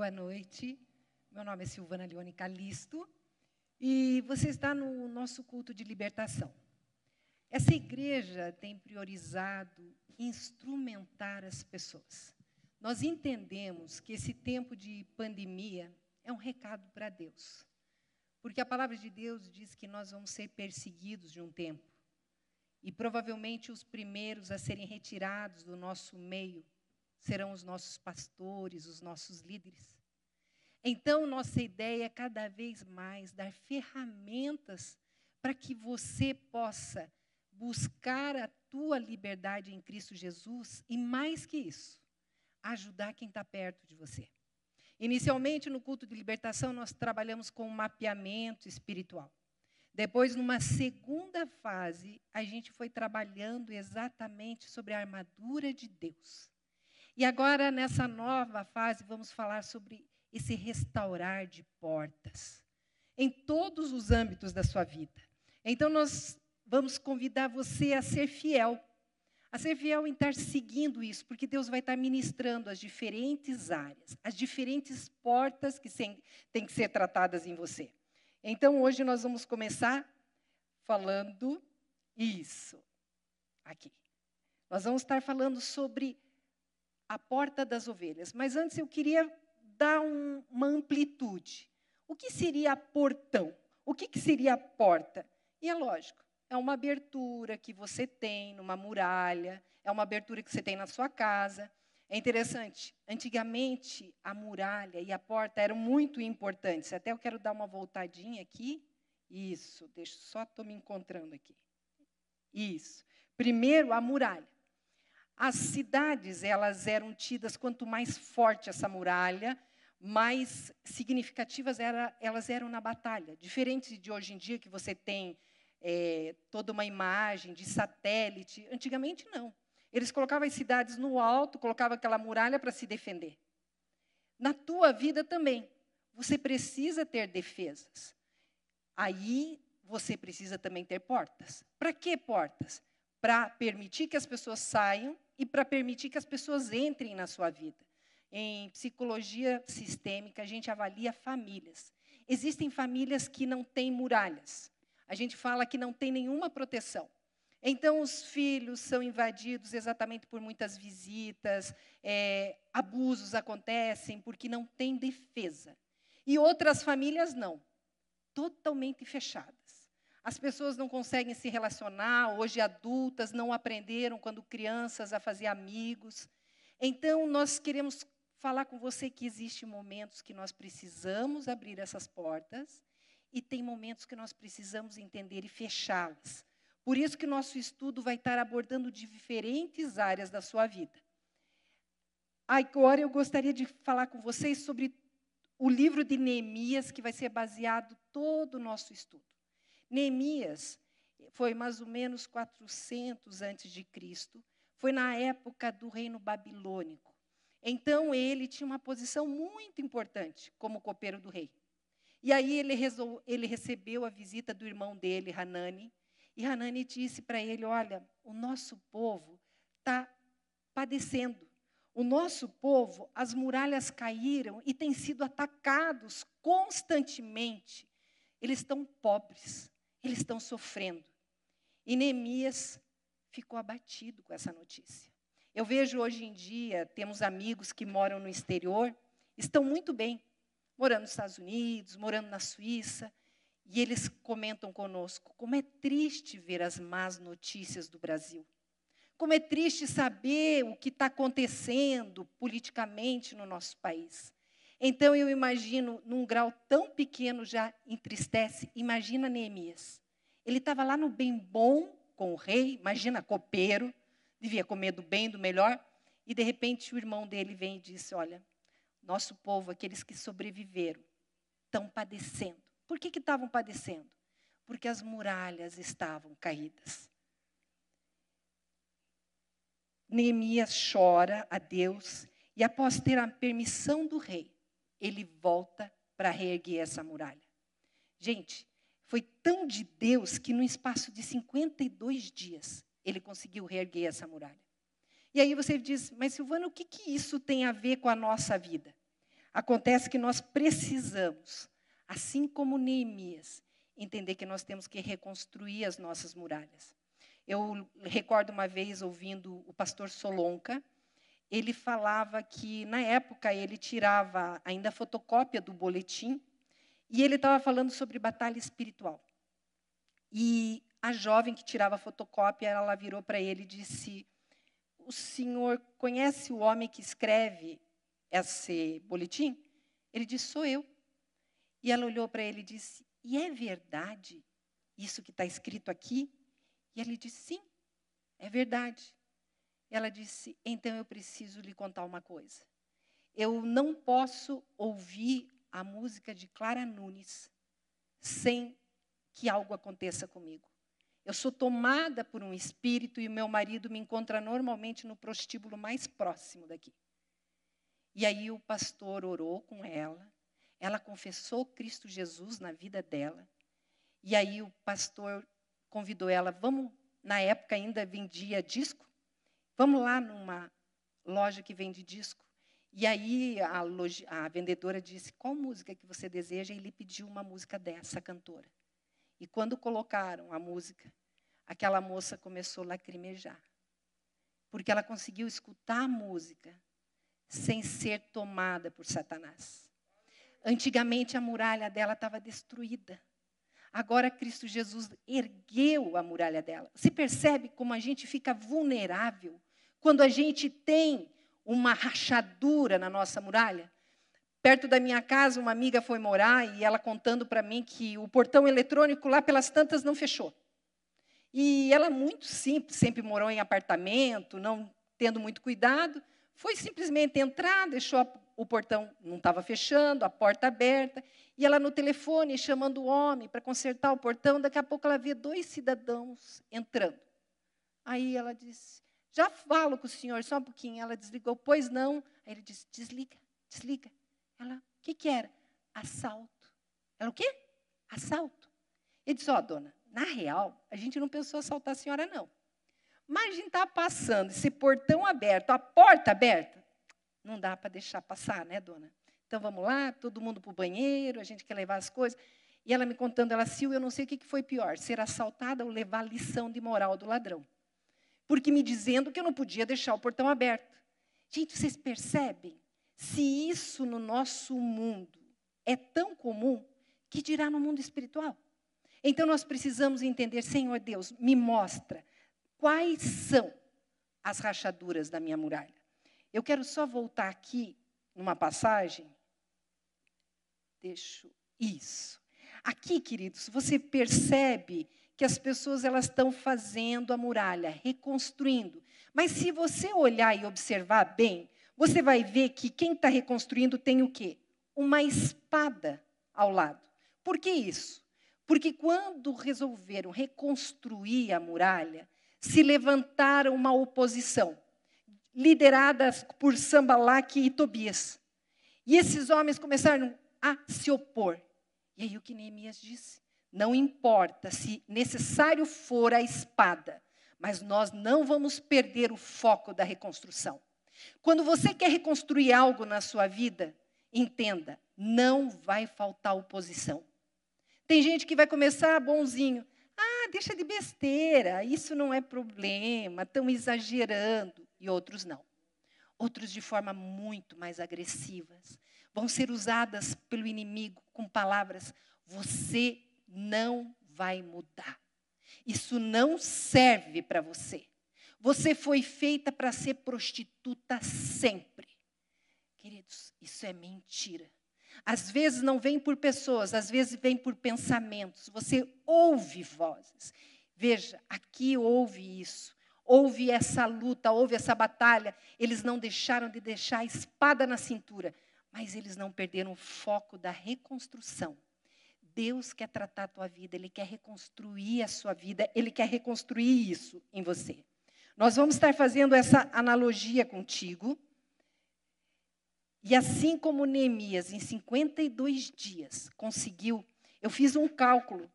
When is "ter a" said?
282.98-283.28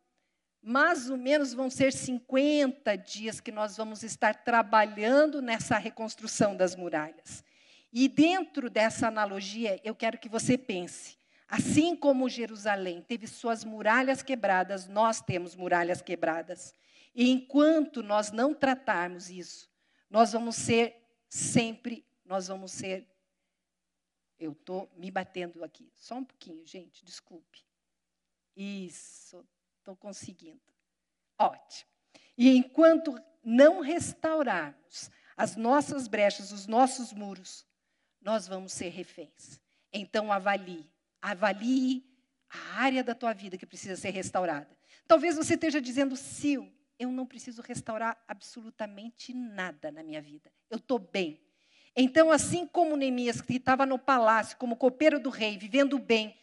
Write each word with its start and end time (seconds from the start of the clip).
mais 0.62 1.10
ou 1.10 1.17
menos 1.17 1.53
vão 1.53 1.70
ser 1.70 1.94
50 1.94 2.96
dias 2.96 3.39
que 3.39 3.51
nós 3.51 3.77
vamos 3.77 4.01
estar 4.01 4.44
trabalhando 4.44 5.41
nessa 5.41 5.77
reconstrução 5.77 6.55
das 6.55 6.75
muralhas. 6.75 7.44
E 7.94 8.08
dentro 8.08 8.70
dessa 8.70 9.08
analogia, 9.08 9.79
eu 9.84 9.96
quero 9.96 10.17
que 10.17 10.27
você 10.27 10.58
pense. 10.58 11.17
Assim 11.48 11.96
como 11.96 12.28
Jerusalém 12.28 13.02
teve 13.02 13.28
suas 13.28 13.64
muralhas 13.64 14.24
quebradas, 14.24 14.88
nós 14.88 15.22
temos 15.22 15.56
muralhas 15.56 16.02
quebradas. 16.02 16.74
E 17.14 17.30
enquanto 17.30 18.02
nós 18.02 18.32
não 18.32 18.54
tratarmos 18.54 19.30
isso, 19.30 19.70
nós 20.10 20.34
vamos 20.34 20.56
ser 20.56 21.02
sempre, 21.30 22.06
nós 22.25 22.48
vamos 22.48 22.72
ser. 22.72 23.08
Eu 24.40 24.52
estou 24.52 24.92
me 24.98 25.12
batendo 25.12 25.64
aqui. 25.64 25.90
Só 25.96 26.16
um 26.16 26.25
pouquinho, 26.25 26.66
gente, 26.66 27.06
desculpe. 27.06 27.64
Isso, 28.56 29.46
estou 29.78 29.96
conseguindo. 29.96 30.62
Ótimo. 31.38 31.90
E 32.38 32.50
enquanto 32.50 33.18
não 33.44 33.82
restaurarmos 33.82 35.10
as 35.38 35.56
nossas 35.56 36.08
brechas, 36.08 36.52
os 36.52 36.66
nossos 36.66 37.14
muros, 37.14 37.66
nós 38.22 38.48
vamos 38.48 38.74
ser 38.74 38.90
reféns. 38.90 39.62
Então 39.94 40.32
avalie, 40.32 40.90
avalie 41.32 42.03
a 42.50 42.82
área 42.82 43.03
da 43.03 43.15
tua 43.15 43.34
vida 43.34 43.58
que 43.58 43.65
precisa 43.65 43.96
ser 43.96 44.12
restaurada. 44.12 44.70
Talvez 45.08 45.36
você 45.36 45.55
esteja 45.55 45.82
dizendo, 45.82 46.15
Sil, 46.15 46.70
eu 47.00 47.12
não 47.12 47.25
preciso 47.25 47.62
restaurar 47.62 48.17
absolutamente 48.27 49.34
nada 49.34 49.91
na 49.91 50.03
minha 50.03 50.22
vida. 50.22 50.51
Eu 50.70 50.77
estou 50.77 51.00
bem. 51.00 51.41
Então, 51.96 52.32
assim 52.32 52.67
como 52.67 52.96
Neemias, 52.96 53.41
que 53.41 53.55
estava 53.55 53.86
no 53.86 53.98
palácio, 53.98 54.58
como 54.58 54.75
copeiro 54.75 55.20
do 55.20 55.29
rei, 55.29 55.58
vivendo 55.58 55.98
bem, 55.98 56.38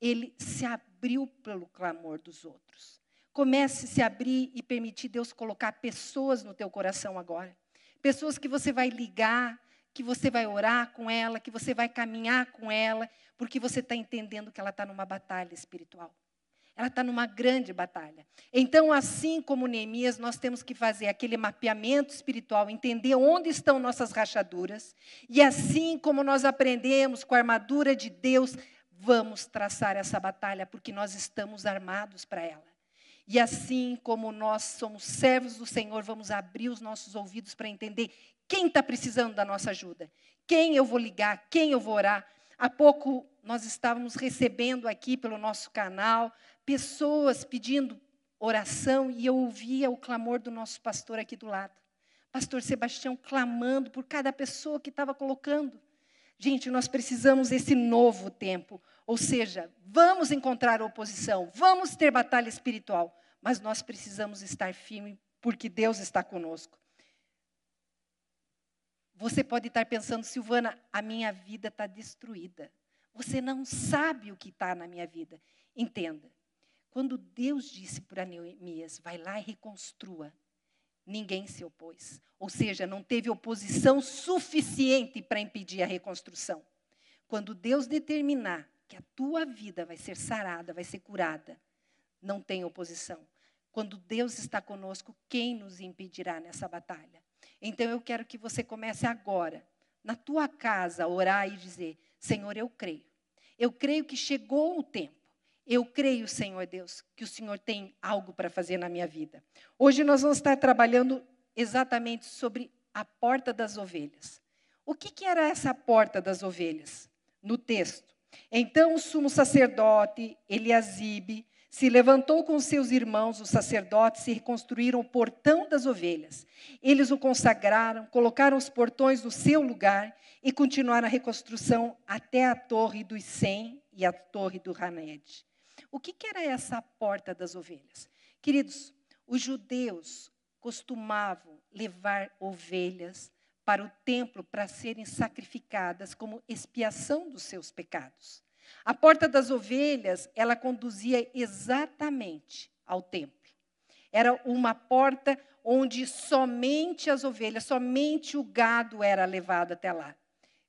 ele 0.00 0.34
se 0.38 0.64
abriu 0.64 1.26
pelo 1.42 1.66
clamor 1.66 2.18
dos 2.18 2.44
outros. 2.44 3.00
Comece 3.32 3.86
a 3.86 3.88
se 3.88 4.02
abrir 4.02 4.50
e 4.54 4.62
permitir 4.62 5.08
Deus 5.08 5.32
colocar 5.32 5.72
pessoas 5.72 6.42
no 6.42 6.52
teu 6.52 6.68
coração 6.68 7.18
agora. 7.18 7.56
Pessoas 8.02 8.36
que 8.36 8.48
você 8.48 8.72
vai 8.72 8.88
ligar, 8.88 9.58
que 9.92 10.02
você 10.02 10.30
vai 10.30 10.46
orar 10.46 10.92
com 10.92 11.10
ela, 11.10 11.40
que 11.40 11.50
você 11.50 11.74
vai 11.74 11.88
caminhar 11.88 12.46
com 12.52 12.70
ela, 12.70 13.08
porque 13.36 13.58
você 13.58 13.80
está 13.80 13.94
entendendo 13.94 14.52
que 14.52 14.60
ela 14.60 14.70
está 14.70 14.84
numa 14.84 15.04
batalha 15.04 15.54
espiritual. 15.54 16.14
Ela 16.76 16.86
está 16.86 17.02
numa 17.02 17.26
grande 17.26 17.72
batalha. 17.72 18.24
Então, 18.52 18.92
assim 18.92 19.42
como 19.42 19.66
Neemias, 19.66 20.16
nós 20.16 20.36
temos 20.36 20.62
que 20.62 20.76
fazer 20.76 21.08
aquele 21.08 21.36
mapeamento 21.36 22.14
espiritual, 22.14 22.70
entender 22.70 23.16
onde 23.16 23.48
estão 23.48 23.80
nossas 23.80 24.12
rachaduras. 24.12 24.94
E 25.28 25.42
assim 25.42 25.98
como 25.98 26.22
nós 26.22 26.44
aprendemos 26.44 27.24
com 27.24 27.34
a 27.34 27.38
armadura 27.38 27.96
de 27.96 28.08
Deus, 28.08 28.56
vamos 28.92 29.44
traçar 29.44 29.96
essa 29.96 30.20
batalha, 30.20 30.66
porque 30.66 30.92
nós 30.92 31.16
estamos 31.16 31.66
armados 31.66 32.24
para 32.24 32.42
ela. 32.42 32.68
E 33.26 33.38
assim 33.38 33.98
como 34.02 34.30
nós 34.32 34.62
somos 34.62 35.02
servos 35.02 35.56
do 35.56 35.66
Senhor, 35.66 36.02
vamos 36.02 36.30
abrir 36.30 36.68
os 36.68 36.80
nossos 36.80 37.14
ouvidos 37.14 37.54
para 37.54 37.68
entender 37.68 38.10
quem 38.48 38.66
está 38.66 38.82
precisando 38.82 39.34
da 39.34 39.44
nossa 39.44 39.70
ajuda, 39.70 40.10
quem 40.46 40.74
eu 40.74 40.84
vou 40.84 40.98
ligar, 40.98 41.46
quem 41.50 41.70
eu 41.70 41.78
vou 41.78 41.94
orar. 41.94 42.26
Há 42.58 42.68
pouco 42.70 43.26
nós 43.42 43.64
estávamos 43.64 44.14
recebendo 44.14 44.88
aqui 44.88 45.16
pelo 45.16 45.38
nosso 45.38 45.70
canal 45.70 46.32
pessoas 46.64 47.44
pedindo 47.44 48.00
oração 48.40 49.10
e 49.10 49.26
eu 49.26 49.36
ouvia 49.36 49.90
o 49.90 49.96
clamor 49.96 50.38
do 50.38 50.50
nosso 50.50 50.80
pastor 50.80 51.18
aqui 51.18 51.36
do 51.36 51.46
lado. 51.46 51.72
Pastor 52.32 52.62
Sebastião 52.62 53.16
clamando 53.16 53.90
por 53.90 54.04
cada 54.04 54.32
pessoa 54.32 54.80
que 54.80 54.90
estava 54.90 55.14
colocando. 55.14 55.80
Gente, 56.38 56.70
nós 56.70 56.86
precisamos 56.86 57.48
desse 57.48 57.74
novo 57.74 58.30
tempo. 58.30 58.80
Ou 59.06 59.16
seja, 59.16 59.70
vamos 59.86 60.30
encontrar 60.30 60.82
oposição, 60.82 61.50
vamos 61.54 61.96
ter 61.96 62.10
batalha 62.10 62.48
espiritual, 62.48 63.18
mas 63.40 63.60
nós 63.60 63.80
precisamos 63.82 64.42
estar 64.42 64.74
firmes 64.74 65.18
porque 65.40 65.68
Deus 65.68 65.98
está 65.98 66.22
conosco. 66.22 66.78
Você 69.18 69.42
pode 69.42 69.66
estar 69.66 69.84
pensando, 69.84 70.22
Silvana, 70.22 70.78
a 70.92 71.02
minha 71.02 71.32
vida 71.32 71.66
está 71.66 71.88
destruída. 71.88 72.70
Você 73.12 73.40
não 73.40 73.64
sabe 73.64 74.30
o 74.30 74.36
que 74.36 74.50
está 74.50 74.76
na 74.76 74.86
minha 74.86 75.08
vida. 75.08 75.42
Entenda, 75.74 76.30
quando 76.88 77.18
Deus 77.18 77.68
disse 77.68 78.00
para 78.00 78.24
Neemias, 78.24 79.00
vai 79.00 79.18
lá 79.18 79.40
e 79.40 79.42
reconstrua, 79.42 80.32
ninguém 81.04 81.48
se 81.48 81.64
opôs. 81.64 82.22
Ou 82.38 82.48
seja, 82.48 82.86
não 82.86 83.02
teve 83.02 83.28
oposição 83.28 84.00
suficiente 84.00 85.20
para 85.20 85.40
impedir 85.40 85.82
a 85.82 85.86
reconstrução. 85.86 86.64
Quando 87.26 87.56
Deus 87.56 87.88
determinar 87.88 88.70
que 88.86 88.96
a 88.96 89.02
tua 89.16 89.44
vida 89.44 89.84
vai 89.84 89.96
ser 89.96 90.16
sarada, 90.16 90.72
vai 90.72 90.84
ser 90.84 91.00
curada, 91.00 91.60
não 92.22 92.40
tem 92.40 92.64
oposição. 92.64 93.26
Quando 93.72 93.96
Deus 93.96 94.38
está 94.38 94.62
conosco, 94.62 95.14
quem 95.28 95.56
nos 95.56 95.80
impedirá 95.80 96.38
nessa 96.38 96.68
batalha? 96.68 97.20
Então 97.60 97.88
eu 97.90 98.00
quero 98.00 98.24
que 98.24 98.38
você 98.38 98.62
comece 98.62 99.06
agora, 99.06 99.66
na 100.02 100.14
tua 100.14 100.48
casa, 100.48 101.04
a 101.04 101.08
orar 101.08 101.48
e 101.48 101.56
dizer: 101.56 101.98
Senhor, 102.18 102.56
eu 102.56 102.68
creio. 102.68 103.04
Eu 103.58 103.72
creio 103.72 104.04
que 104.04 104.16
chegou 104.16 104.78
o 104.78 104.82
tempo 104.82 105.18
eu 105.68 105.84
creio, 105.84 106.26
Senhor 106.26 106.66
Deus, 106.66 107.04
que 107.14 107.22
o 107.22 107.26
Senhor 107.26 107.58
tem 107.58 107.94
algo 108.00 108.32
para 108.32 108.48
fazer 108.48 108.78
na 108.78 108.88
minha 108.88 109.06
vida. 109.06 109.44
Hoje 109.78 110.02
nós 110.02 110.22
vamos 110.22 110.38
estar 110.38 110.56
trabalhando 110.56 111.22
exatamente 111.54 112.24
sobre 112.24 112.72
a 112.94 113.04
porta 113.04 113.52
das 113.52 113.76
ovelhas. 113.76 114.40
O 114.86 114.94
que, 114.94 115.10
que 115.10 115.26
era 115.26 115.46
essa 115.46 115.74
porta 115.74 116.22
das 116.22 116.42
ovelhas? 116.42 117.10
No 117.42 117.58
texto. 117.58 118.16
Então 118.50 118.94
o 118.94 118.98
sumo 118.98 119.28
sacerdote, 119.28 120.38
Eliasibe, 120.48 121.46
se 121.70 121.90
levantou 121.90 122.42
com 122.44 122.58
seus 122.58 122.90
irmãos, 122.90 123.40
os 123.40 123.50
sacerdotes, 123.50 124.26
e 124.26 124.32
reconstruíram 124.32 125.00
o 125.00 125.04
portão 125.04 125.68
das 125.68 125.84
ovelhas. 125.86 126.46
Eles 126.82 127.10
o 127.10 127.18
consagraram, 127.18 128.06
colocaram 128.06 128.56
os 128.56 128.68
portões 128.68 129.22
no 129.22 129.30
seu 129.30 129.60
lugar 129.60 130.16
e 130.42 130.50
continuaram 130.50 131.06
a 131.06 131.10
reconstrução 131.10 131.96
até 132.06 132.46
a 132.46 132.56
torre 132.56 133.04
dos 133.04 133.24
Sem 133.24 133.82
e 133.92 134.04
a 134.06 134.12
torre 134.12 134.58
do 134.58 134.72
Haned. 134.72 135.46
O 135.90 136.00
que, 136.00 136.12
que 136.12 136.26
era 136.26 136.42
essa 136.42 136.80
porta 136.80 137.34
das 137.34 137.54
ovelhas? 137.54 138.08
Queridos, 138.40 138.94
os 139.26 139.42
judeus 139.42 140.32
costumavam 140.60 141.60
levar 141.70 142.30
ovelhas 142.40 143.30
para 143.64 143.84
o 143.84 143.90
templo 144.04 144.42
para 144.42 144.66
serem 144.66 145.04
sacrificadas 145.04 146.14
como 146.14 146.42
expiação 146.48 147.28
dos 147.28 147.42
seus 147.42 147.70
pecados. 147.70 148.42
A 148.84 148.94
porta 148.94 149.28
das 149.28 149.50
ovelhas, 149.50 150.28
ela 150.34 150.56
conduzia 150.56 151.30
exatamente 151.34 152.70
ao 152.86 153.02
templo. 153.02 153.36
Era 154.10 154.40
uma 154.44 154.74
porta 154.74 155.38
onde 155.64 156.06
somente 156.06 157.10
as 157.10 157.24
ovelhas, 157.24 157.64
somente 157.64 158.36
o 158.36 158.42
gado 158.42 159.02
era 159.02 159.24
levado 159.24 159.72
até 159.72 159.92
lá. 159.92 160.16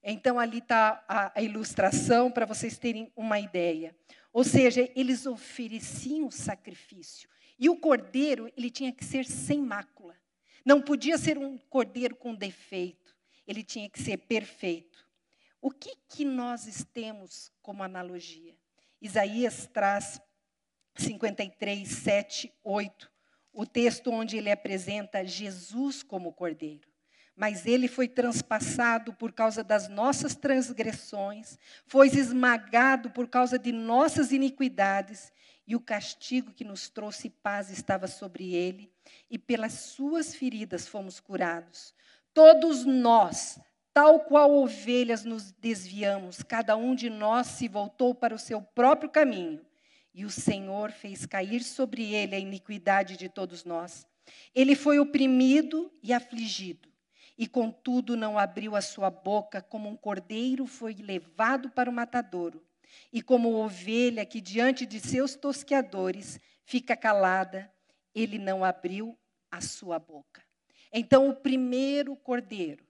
Então, 0.03 0.39
ali 0.39 0.59
está 0.59 1.03
a, 1.07 1.39
a 1.39 1.41
ilustração 1.41 2.31
para 2.31 2.45
vocês 2.45 2.77
terem 2.77 3.11
uma 3.15 3.39
ideia. 3.39 3.95
Ou 4.31 4.43
seja, 4.43 4.89
eles 4.95 5.25
ofereciam 5.25 6.29
sacrifício. 6.31 7.29
E 7.57 7.69
o 7.69 7.75
cordeiro, 7.75 8.51
ele 8.55 8.69
tinha 8.69 8.91
que 8.91 9.03
ser 9.03 9.25
sem 9.25 9.61
mácula. 9.61 10.15
Não 10.63 10.81
podia 10.81 11.17
ser 11.17 11.37
um 11.37 11.57
cordeiro 11.57 12.15
com 12.15 12.33
defeito. 12.33 13.15
Ele 13.47 13.63
tinha 13.63 13.89
que 13.89 14.01
ser 14.01 14.17
perfeito. 14.17 15.08
O 15.61 15.71
que, 15.71 15.95
que 16.07 16.23
nós 16.23 16.85
temos 16.93 17.51
como 17.61 17.83
analogia? 17.83 18.55
Isaías 19.01 19.67
traz 19.67 20.21
53, 20.95 21.87
7, 21.87 22.53
8, 22.63 23.11
o 23.53 23.65
texto 23.65 24.11
onde 24.11 24.37
ele 24.37 24.51
apresenta 24.51 25.25
Jesus 25.25 26.03
como 26.03 26.33
cordeiro 26.33 26.89
mas 27.39 27.65
ele 27.65 27.87
foi 27.87 28.05
transpassado 28.05 29.13
por 29.13 29.31
causa 29.31 29.63
das 29.63 29.87
nossas 29.87 30.35
transgressões, 30.35 31.57
foi 31.85 32.07
esmagado 32.09 33.11
por 33.11 33.29
causa 33.29 33.57
de 33.57 33.71
nossas 33.71 34.33
iniquidades, 34.33 35.31
e 35.65 35.73
o 35.73 35.79
castigo 35.79 36.51
que 36.51 36.65
nos 36.65 36.89
trouxe 36.89 37.29
paz 37.29 37.69
estava 37.69 38.07
sobre 38.07 38.53
ele, 38.53 38.91
e 39.29 39.39
pelas 39.39 39.71
suas 39.71 40.35
feridas 40.35 40.85
fomos 40.85 41.21
curados. 41.21 41.95
Todos 42.33 42.83
nós, 42.83 43.57
tal 43.93 44.21
qual 44.21 44.51
ovelhas, 44.55 45.25
nos 45.25 45.51
desviamos, 45.51 46.43
cada 46.43 46.75
um 46.75 46.95
de 46.95 47.09
nós 47.09 47.47
se 47.47 47.67
voltou 47.67 48.13
para 48.13 48.35
o 48.35 48.39
seu 48.39 48.61
próprio 48.61 49.09
caminho, 49.09 49.65
e 50.13 50.25
o 50.25 50.29
Senhor 50.29 50.91
fez 50.91 51.25
cair 51.25 51.63
sobre 51.63 52.13
ele 52.13 52.35
a 52.35 52.39
iniquidade 52.39 53.17
de 53.17 53.29
todos 53.29 53.63
nós. 53.63 54.05
Ele 54.53 54.75
foi 54.75 54.99
oprimido 54.99 55.91
e 56.03 56.13
afligido 56.13 56.89
e 57.39 57.47
contudo 57.47 58.17
não 58.17 58.37
abriu 58.37 58.75
a 58.75 58.81
sua 58.81 59.09
boca, 59.09 59.61
como 59.61 59.87
um 59.87 59.95
cordeiro 59.95 60.67
foi 60.67 60.93
levado 60.95 61.69
para 61.69 61.89
o 61.89 61.93
matadouro, 61.93 62.61
e 63.13 63.21
como 63.21 63.55
ovelha 63.55 64.25
que 64.25 64.41
diante 64.41 64.85
de 64.85 64.99
seus 64.99 65.35
tosqueadores 65.35 66.37
fica 66.65 66.97
calada, 66.97 67.71
ele 68.13 68.37
não 68.37 68.61
abriu 68.61 69.17
a 69.49 69.61
sua 69.61 69.97
boca. 69.97 70.43
Então, 70.91 71.29
o 71.29 71.33
primeiro 71.33 72.13
cordeiro 72.13 72.85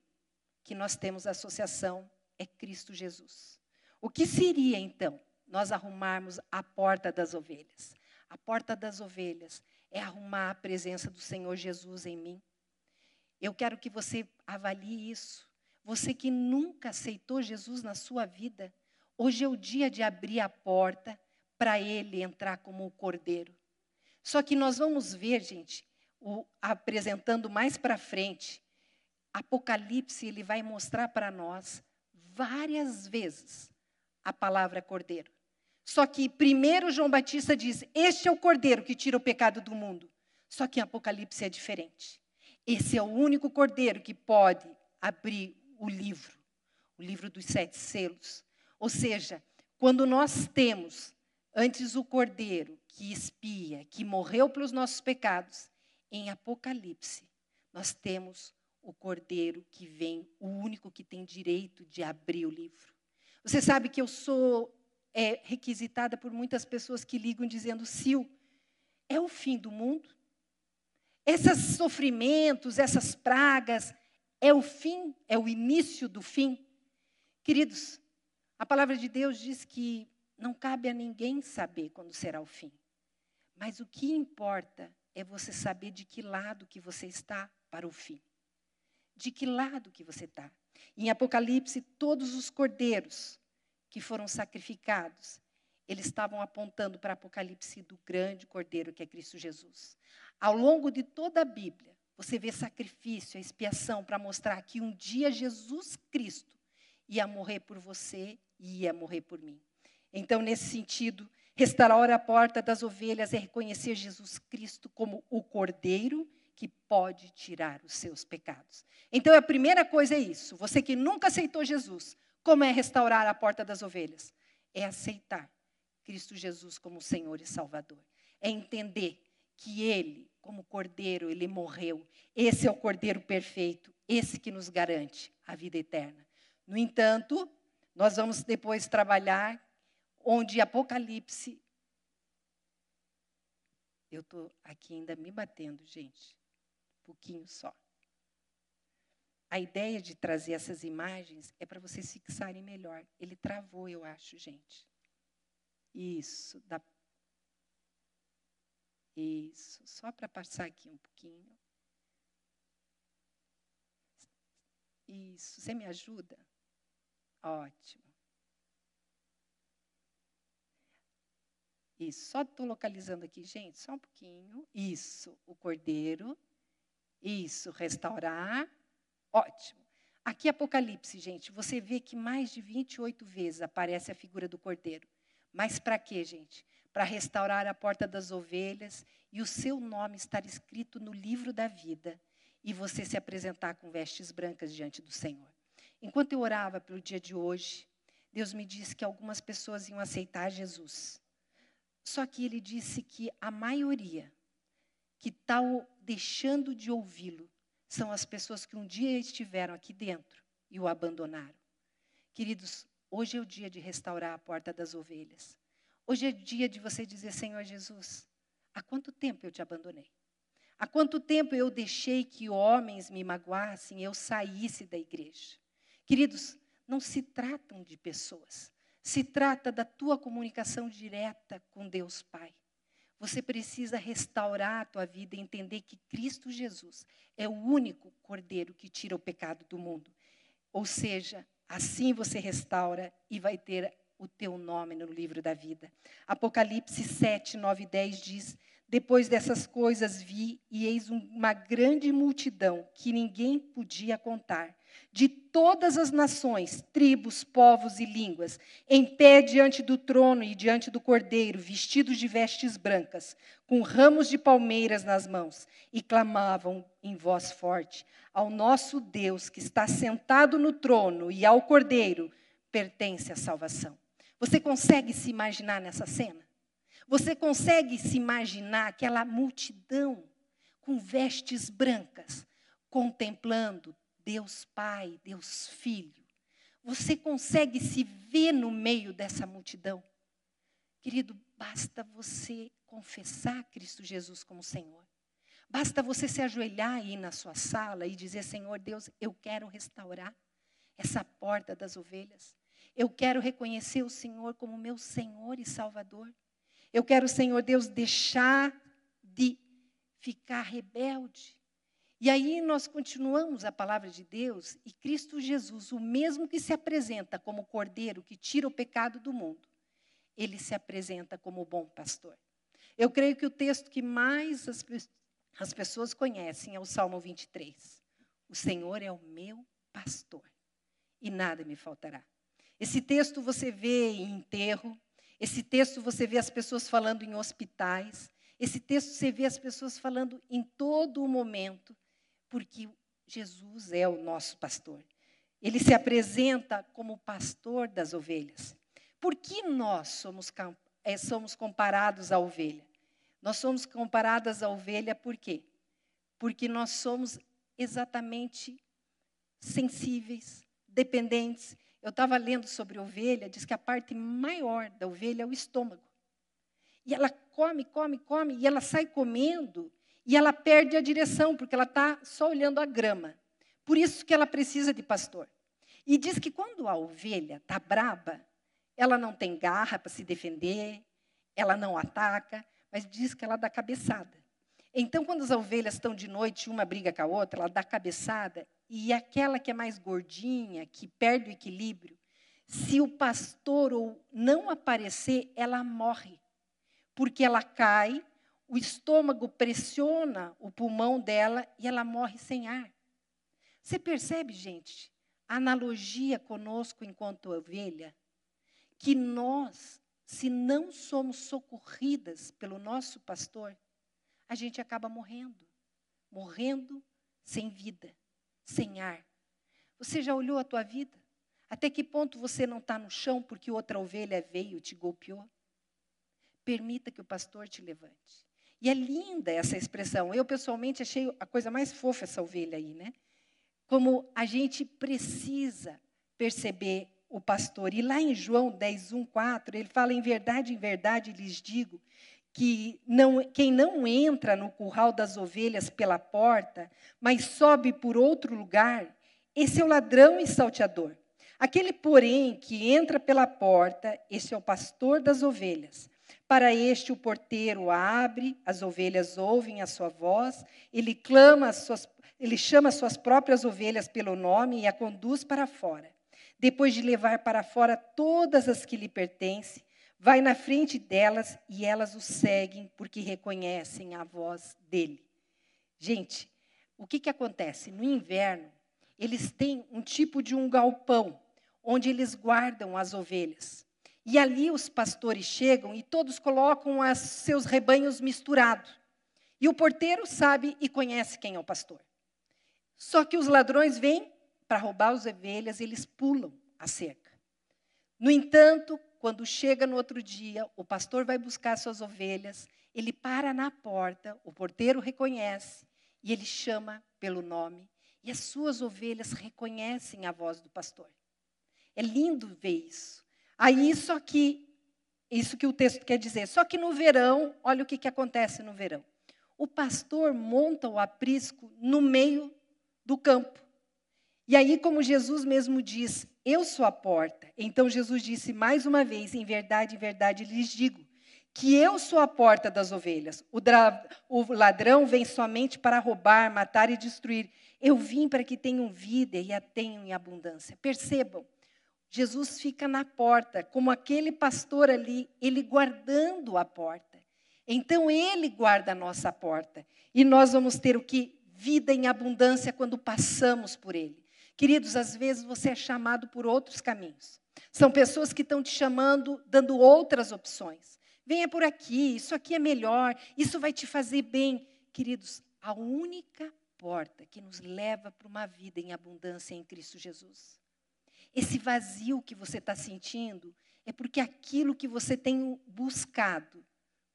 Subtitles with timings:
[0.69, 2.07] que nós temos associação
[2.38, 3.59] é Cristo Jesus.
[3.99, 7.95] O que seria então nós arrumarmos a porta das ovelhas?
[8.29, 12.39] A porta das ovelhas é arrumar a presença do Senhor Jesus em mim,
[13.41, 15.49] eu quero que você avalie isso.
[15.83, 18.71] Você que nunca aceitou Jesus na sua vida,
[19.17, 21.19] hoje é o dia de abrir a porta
[21.57, 23.55] para ele entrar como o cordeiro.
[24.21, 25.83] Só que nós vamos ver, gente,
[26.19, 28.61] o, apresentando mais para frente,
[29.33, 31.83] Apocalipse ele vai mostrar para nós
[32.13, 33.69] várias vezes
[34.24, 35.31] a palavra cordeiro.
[35.86, 39.74] Só que primeiro João Batista diz: Este é o cordeiro que tira o pecado do
[39.74, 40.09] mundo.
[40.48, 42.21] Só que em Apocalipse é diferente.
[42.65, 44.67] Esse é o único cordeiro que pode
[45.01, 46.38] abrir o livro,
[46.98, 48.43] o livro dos sete selos.
[48.79, 49.43] Ou seja,
[49.77, 51.13] quando nós temos
[51.55, 55.69] antes o cordeiro que espia, que morreu pelos nossos pecados,
[56.12, 57.27] em Apocalipse,
[57.71, 62.93] nós temos o cordeiro que vem, o único que tem direito de abrir o livro.
[63.43, 64.75] Você sabe que eu sou
[65.13, 68.24] é, requisitada por muitas pessoas que ligam dizendo: Sil,
[69.07, 70.15] é o fim do mundo?
[71.25, 73.93] Esses sofrimentos, essas pragas,
[74.41, 75.15] é o fim?
[75.27, 76.65] É o início do fim?
[77.43, 78.00] Queridos,
[78.57, 82.71] a palavra de Deus diz que não cabe a ninguém saber quando será o fim.
[83.55, 87.91] Mas o que importa é você saber de que lado que você está para o
[87.91, 88.21] fim.
[89.19, 90.49] De que lado que você está.
[90.95, 93.38] Em Apocalipse, todos os cordeiros
[93.89, 95.41] que foram sacrificados,
[95.89, 99.97] eles estavam apontando para Apocalipse do grande cordeiro que é Cristo Jesus.
[100.39, 105.29] Ao longo de toda a Bíblia, você vê sacrifício, expiação para mostrar que um dia
[105.29, 106.57] Jesus Cristo
[107.05, 109.59] ia morrer por você e ia morrer por mim.
[110.13, 116.25] Então, nesse sentido, Restaurar a porta das ovelhas é reconhecer Jesus Cristo como o Cordeiro
[116.59, 118.83] que pode tirar os seus pecados.
[119.09, 120.57] Então a primeira coisa é isso.
[120.57, 124.33] Você que nunca aceitou Jesus, como é restaurar a porta das ovelhas?
[124.73, 125.49] É aceitar
[126.03, 128.03] Cristo Jesus como Senhor e Salvador.
[128.41, 129.23] É entender
[129.55, 132.05] que Ele, como Cordeiro, Ele morreu.
[132.35, 136.27] Esse é o Cordeiro perfeito, esse que nos garante a vida eterna.
[136.67, 137.49] No entanto,
[137.95, 139.65] nós vamos depois trabalhar
[140.19, 141.61] onde Apocalipse.
[144.11, 146.38] Eu estou aqui ainda me batendo, gente.
[147.09, 147.75] Pouquinho só.
[149.50, 153.03] A ideia de trazer essas imagens é para vocês fixarem melhor.
[153.19, 154.87] Ele travou, eu acho, gente.
[155.91, 156.79] Isso, dá.
[159.15, 161.57] Isso, só para passar aqui um pouquinho.
[165.07, 166.39] Isso, você me ajuda?
[167.41, 168.13] Ótimo.
[171.98, 174.67] Isso, só estou localizando aqui, gente, só um pouquinho.
[174.75, 176.37] Isso, o cordeiro.
[177.22, 178.68] Isso, restaurar.
[179.32, 179.79] Ótimo.
[180.24, 185.08] Aqui, Apocalipse, gente, você vê que mais de 28 vezes aparece a figura do cordeiro.
[185.51, 186.66] Mas para quê, gente?
[186.94, 191.68] Para restaurar a porta das ovelhas e o seu nome estar escrito no livro da
[191.68, 192.20] vida
[192.64, 195.48] e você se apresentar com vestes brancas diante do Senhor.
[196.01, 197.88] Enquanto eu orava pelo dia de hoje,
[198.32, 201.22] Deus me disse que algumas pessoas iam aceitar Jesus.
[202.03, 204.32] Só que ele disse que a maioria
[205.20, 205.60] que está
[206.01, 207.50] deixando de ouvi-lo
[207.88, 211.60] são as pessoas que um dia estiveram aqui dentro e o abandonaram.
[212.34, 215.58] Queridos, hoje é o dia de restaurar a porta das ovelhas.
[216.08, 218.27] Hoje é o dia de você dizer: Senhor Jesus,
[218.74, 220.10] há quanto tempo eu te abandonei?
[220.77, 225.58] Há quanto tempo eu deixei que homens me magoassem e eu saísse da igreja?
[226.05, 228.72] Queridos, não se tratam de pessoas,
[229.03, 232.55] se trata da tua comunicação direta com Deus Pai.
[233.20, 237.05] Você precisa restaurar a tua vida e entender que Cristo Jesus
[237.36, 240.12] é o único cordeiro que tira o pecado do mundo.
[240.72, 245.92] Ou seja, assim você restaura e vai ter o teu nome no livro da vida.
[246.27, 248.58] Apocalipse 7, 9 e 10 diz:
[248.89, 254.75] Depois dessas coisas vi e eis uma grande multidão que ninguém podia contar
[255.11, 260.89] de todas as nações, tribos, povos e línguas, em pé diante do trono e diante
[260.89, 267.15] do cordeiro, vestidos de vestes brancas, com ramos de palmeiras nas mãos, e clamavam em
[267.15, 272.31] voz forte: Ao nosso Deus que está sentado no trono e ao cordeiro
[272.71, 273.97] pertence a salvação.
[274.39, 276.49] Você consegue se imaginar nessa cena?
[277.09, 280.24] Você consegue se imaginar aquela multidão
[280.79, 282.45] com vestes brancas,
[282.87, 286.24] contemplando Deus Pai, Deus Filho.
[286.83, 290.03] Você consegue se ver no meio dessa multidão?
[291.01, 295.03] Querido, basta você confessar Cristo Jesus como Senhor.
[295.67, 300.35] Basta você se ajoelhar aí na sua sala e dizer: Senhor Deus, eu quero restaurar
[300.95, 302.55] essa porta das ovelhas.
[302.95, 306.31] Eu quero reconhecer o Senhor como meu Senhor e Salvador.
[306.91, 308.73] Eu quero, Senhor Deus, deixar
[309.23, 309.57] de
[310.19, 311.57] ficar rebelde
[312.19, 316.73] E aí nós continuamos a palavra de Deus e Cristo Jesus, o mesmo que se
[316.73, 319.69] apresenta como cordeiro que tira o pecado do mundo,
[320.35, 322.37] ele se apresenta como o bom pastor.
[322.97, 324.83] Eu creio que o texto que mais as,
[325.57, 328.03] as pessoas conhecem é o Salmo 23.
[328.49, 330.43] O Senhor é o meu pastor
[331.21, 332.21] e nada me faltará.
[332.77, 334.99] Esse texto você vê em enterro,
[335.39, 339.97] esse texto você vê as pessoas falando em hospitais, esse texto você vê as pessoas
[339.97, 341.95] falando em todo o momento,
[342.49, 342.89] porque
[343.25, 345.01] Jesus é o nosso pastor.
[345.61, 348.75] Ele se apresenta como pastor das ovelhas.
[349.19, 350.51] Por que nós somos,
[351.03, 352.85] é, somos comparados à ovelha?
[353.41, 355.63] Nós somos comparadas à ovelha por quê?
[356.37, 357.39] Porque nós somos
[357.77, 358.81] exatamente
[359.59, 361.77] sensíveis, dependentes.
[362.01, 366.01] Eu estava lendo sobre ovelha, diz que a parte maior da ovelha é o estômago.
[367.05, 369.92] E ela come, come, come, e ela sai comendo,
[370.25, 373.35] e ela perde a direção, porque ela está só olhando a grama.
[373.83, 375.50] Por isso que ela precisa de pastor.
[376.05, 378.40] E diz que quando a ovelha está braba,
[378.96, 381.03] ela não tem garra para se defender,
[381.55, 384.38] ela não ataca, mas diz que ela dá cabeçada.
[384.94, 388.68] Então, quando as ovelhas estão de noite, uma briga com a outra, ela dá cabeçada,
[388.89, 392.17] e aquela que é mais gordinha, que perde o equilíbrio,
[392.67, 396.39] se o pastor ou não aparecer, ela morre.
[397.13, 398.25] Porque ela cai,
[398.67, 402.91] o estômago pressiona o pulmão dela e ela morre sem ar.
[403.81, 405.11] Você percebe, gente,
[405.47, 408.15] a analogia conosco enquanto ovelha?
[408.97, 409.99] Que nós
[410.29, 413.75] se não somos socorridas pelo nosso pastor,
[414.47, 415.67] a gente acaba morrendo.
[416.29, 417.03] Morrendo
[417.43, 418.15] sem vida,
[418.70, 419.25] sem ar.
[419.98, 421.18] Você já olhou a tua vida?
[421.70, 425.50] Até que ponto você não está no chão porque outra ovelha veio e te golpeou?
[426.64, 428.48] Permita que o pastor te levante.
[428.82, 430.34] E é linda essa expressão.
[430.34, 433.14] Eu, pessoalmente, achei a coisa mais fofa essa ovelha aí, né?
[433.88, 436.00] Como a gente precisa
[436.38, 437.94] perceber o pastor.
[437.94, 442.01] E lá em João 10, 1, 4, ele fala: Em verdade, em verdade lhes digo
[442.59, 446.91] que não, quem não entra no curral das ovelhas pela porta,
[447.22, 449.15] mas sobe por outro lugar,
[449.55, 451.15] esse é o ladrão e salteador.
[451.57, 456.09] Aquele, porém, que entra pela porta, esse é o pastor das ovelhas.
[456.50, 462.57] Para este, o porteiro abre, as ovelhas ouvem a sua voz, ele clama, suas, ele
[462.57, 466.09] chama as suas próprias ovelhas pelo nome e a conduz para fora
[466.59, 469.81] depois de levar para fora todas as que lhe pertencem,
[470.20, 475.24] vai na frente delas e elas o seguem porque reconhecem a voz dele.
[475.98, 476.50] Gente,
[476.98, 477.90] o que, que acontece?
[477.90, 478.70] No inverno,
[479.18, 481.40] eles têm um tipo de um galpão
[481.82, 483.86] onde eles guardam as ovelhas.
[484.25, 489.00] E ali os pastores chegam e todos colocam os seus rebanhos misturados.
[489.60, 492.00] E o porteiro sabe e conhece quem é o pastor.
[492.98, 494.32] Só que os ladrões vêm
[494.68, 497.32] para roubar as ovelhas, eles pulam a cerca.
[498.20, 503.53] No entanto, quando chega no outro dia, o pastor vai buscar suas ovelhas, ele para
[503.53, 505.86] na porta, o porteiro reconhece
[506.24, 507.88] e ele chama pelo nome,
[508.24, 511.10] e as suas ovelhas reconhecem a voz do pastor.
[511.96, 513.24] É lindo ver isso.
[513.58, 514.74] Aí, só que,
[515.29, 518.64] isso que o texto quer dizer, só que no verão, olha o que, que acontece
[518.64, 519.03] no verão.
[519.58, 522.53] O pastor monta o aprisco no meio
[523.05, 523.60] do campo.
[524.50, 527.53] E aí, como Jesus mesmo diz, eu sou a porta.
[527.55, 531.05] Então Jesus disse mais uma vez: em verdade, em verdade lhes digo,
[531.53, 533.46] que eu sou a porta das ovelhas.
[533.51, 533.62] O,
[534.27, 537.48] o ladrão vem somente para roubar, matar e destruir.
[537.79, 540.75] Eu vim para que tenham vida e a tenham em abundância.
[540.81, 541.46] Percebam,
[542.09, 547.24] Jesus fica na porta, como aquele pastor ali, ele guardando a porta.
[547.68, 549.85] Então ele guarda a nossa porta.
[550.12, 551.40] E nós vamos ter o que?
[551.53, 554.27] Vida em abundância quando passamos por ele.
[554.59, 557.39] Queridos, às vezes você é chamado por outros caminhos.
[557.72, 561.00] São pessoas que estão te chamando, dando outras opções.
[561.25, 564.67] Venha por aqui, isso aqui é melhor, isso vai te fazer bem.
[564.91, 570.59] Queridos, a única porta que nos leva para uma vida em abundância em Cristo Jesus.
[571.33, 576.65] Esse vazio que você está sentindo é porque aquilo que você tem buscado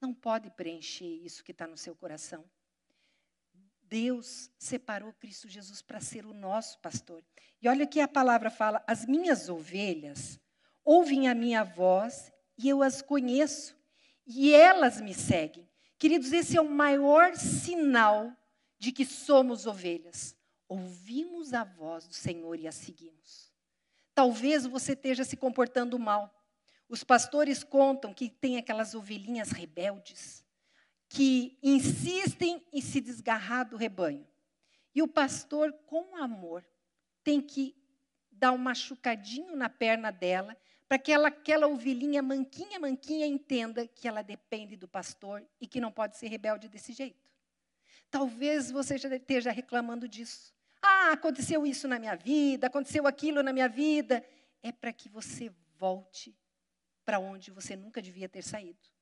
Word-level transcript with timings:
não 0.00 0.14
pode 0.14 0.48
preencher 0.48 1.04
isso 1.04 1.44
que 1.44 1.52
está 1.52 1.66
no 1.66 1.76
seu 1.76 1.94
coração. 1.94 2.42
Deus 3.94 4.50
separou 4.59 5.12
Cristo 5.12 5.48
Jesus 5.48 5.80
para 5.80 6.00
ser 6.00 6.26
o 6.26 6.35
nosso 6.35 6.80
pastor. 6.80 7.22
E 7.62 7.68
olha 7.68 7.87
que 7.87 8.00
a 8.00 8.09
palavra 8.09 8.50
fala: 8.50 8.83
as 8.88 9.07
minhas 9.07 9.48
ovelhas 9.48 10.40
ouvem 10.85 11.28
a 11.28 11.35
minha 11.35 11.62
voz 11.62 12.33
e 12.59 12.68
eu 12.68 12.83
as 12.83 13.00
conheço, 13.00 13.76
e 14.26 14.52
elas 14.52 15.00
me 15.00 15.14
seguem. 15.14 15.70
Queridos, 15.96 16.33
esse 16.33 16.57
é 16.57 16.61
o 16.61 16.68
maior 16.68 17.37
sinal 17.37 18.33
de 18.80 18.90
que 18.90 19.04
somos 19.04 19.64
ovelhas. 19.64 20.37
Ouvimos 20.68 21.54
a 21.54 21.62
voz 21.62 22.09
do 22.09 22.14
Senhor 22.14 22.59
e 22.59 22.66
a 22.66 22.72
seguimos. 22.72 23.52
Talvez 24.12 24.66
você 24.66 24.94
esteja 24.94 25.22
se 25.22 25.37
comportando 25.37 25.96
mal. 26.00 26.35
Os 26.88 27.04
pastores 27.04 27.62
contam 27.62 28.12
que 28.12 28.28
tem 28.28 28.57
aquelas 28.57 28.92
ovelhinhas 28.92 29.52
rebeldes 29.52 30.43
que 31.14 31.57
insistem 31.62 32.61
em 32.72 32.81
se 32.81 33.00
desgarrar 33.00 33.68
do 33.68 33.77
rebanho. 33.77 34.27
E 34.92 35.00
o 35.00 35.07
pastor, 35.07 35.72
com 35.87 36.16
amor, 36.16 36.66
tem 37.22 37.40
que 37.40 37.72
dar 38.33 38.50
um 38.50 38.59
machucadinho 38.59 39.55
na 39.55 39.68
perna 39.68 40.11
dela, 40.11 40.57
para 40.88 40.98
que 40.98 41.12
ela, 41.12 41.29
aquela 41.29 41.68
ovelhinha 41.68 42.20
manquinha, 42.20 42.81
manquinha, 42.81 43.29
entenda 43.29 43.87
que 43.87 44.09
ela 44.09 44.22
depende 44.22 44.77
do 44.77 44.88
pastor 44.88 45.46
e 45.61 45.68
que 45.68 45.81
não 45.81 45.92
pode 45.92 46.16
ser 46.16 46.27
rebelde 46.27 46.68
desse 46.68 46.92
jeito. 46.92 47.31
Talvez 48.11 48.72
você 48.72 48.98
já 48.98 49.14
esteja 49.14 49.53
reclamando 49.53 50.09
disso. 50.09 50.53
Ah, 50.83 51.12
aconteceu 51.12 51.64
isso 51.64 51.87
na 51.87 52.00
minha 52.00 52.16
vida, 52.16 52.66
aconteceu 52.66 53.07
aquilo 53.07 53.40
na 53.40 53.53
minha 53.53 53.68
vida. 53.68 54.24
É 54.64 54.72
para 54.72 54.92
que 54.92 55.09
você 55.09 55.48
volte 55.79 56.37
para 57.05 57.20
onde 57.20 57.53
você 57.53 57.77
nunca 57.77 58.03
devia 58.03 58.29
ter 58.29 58.42
saído. 58.42 58.93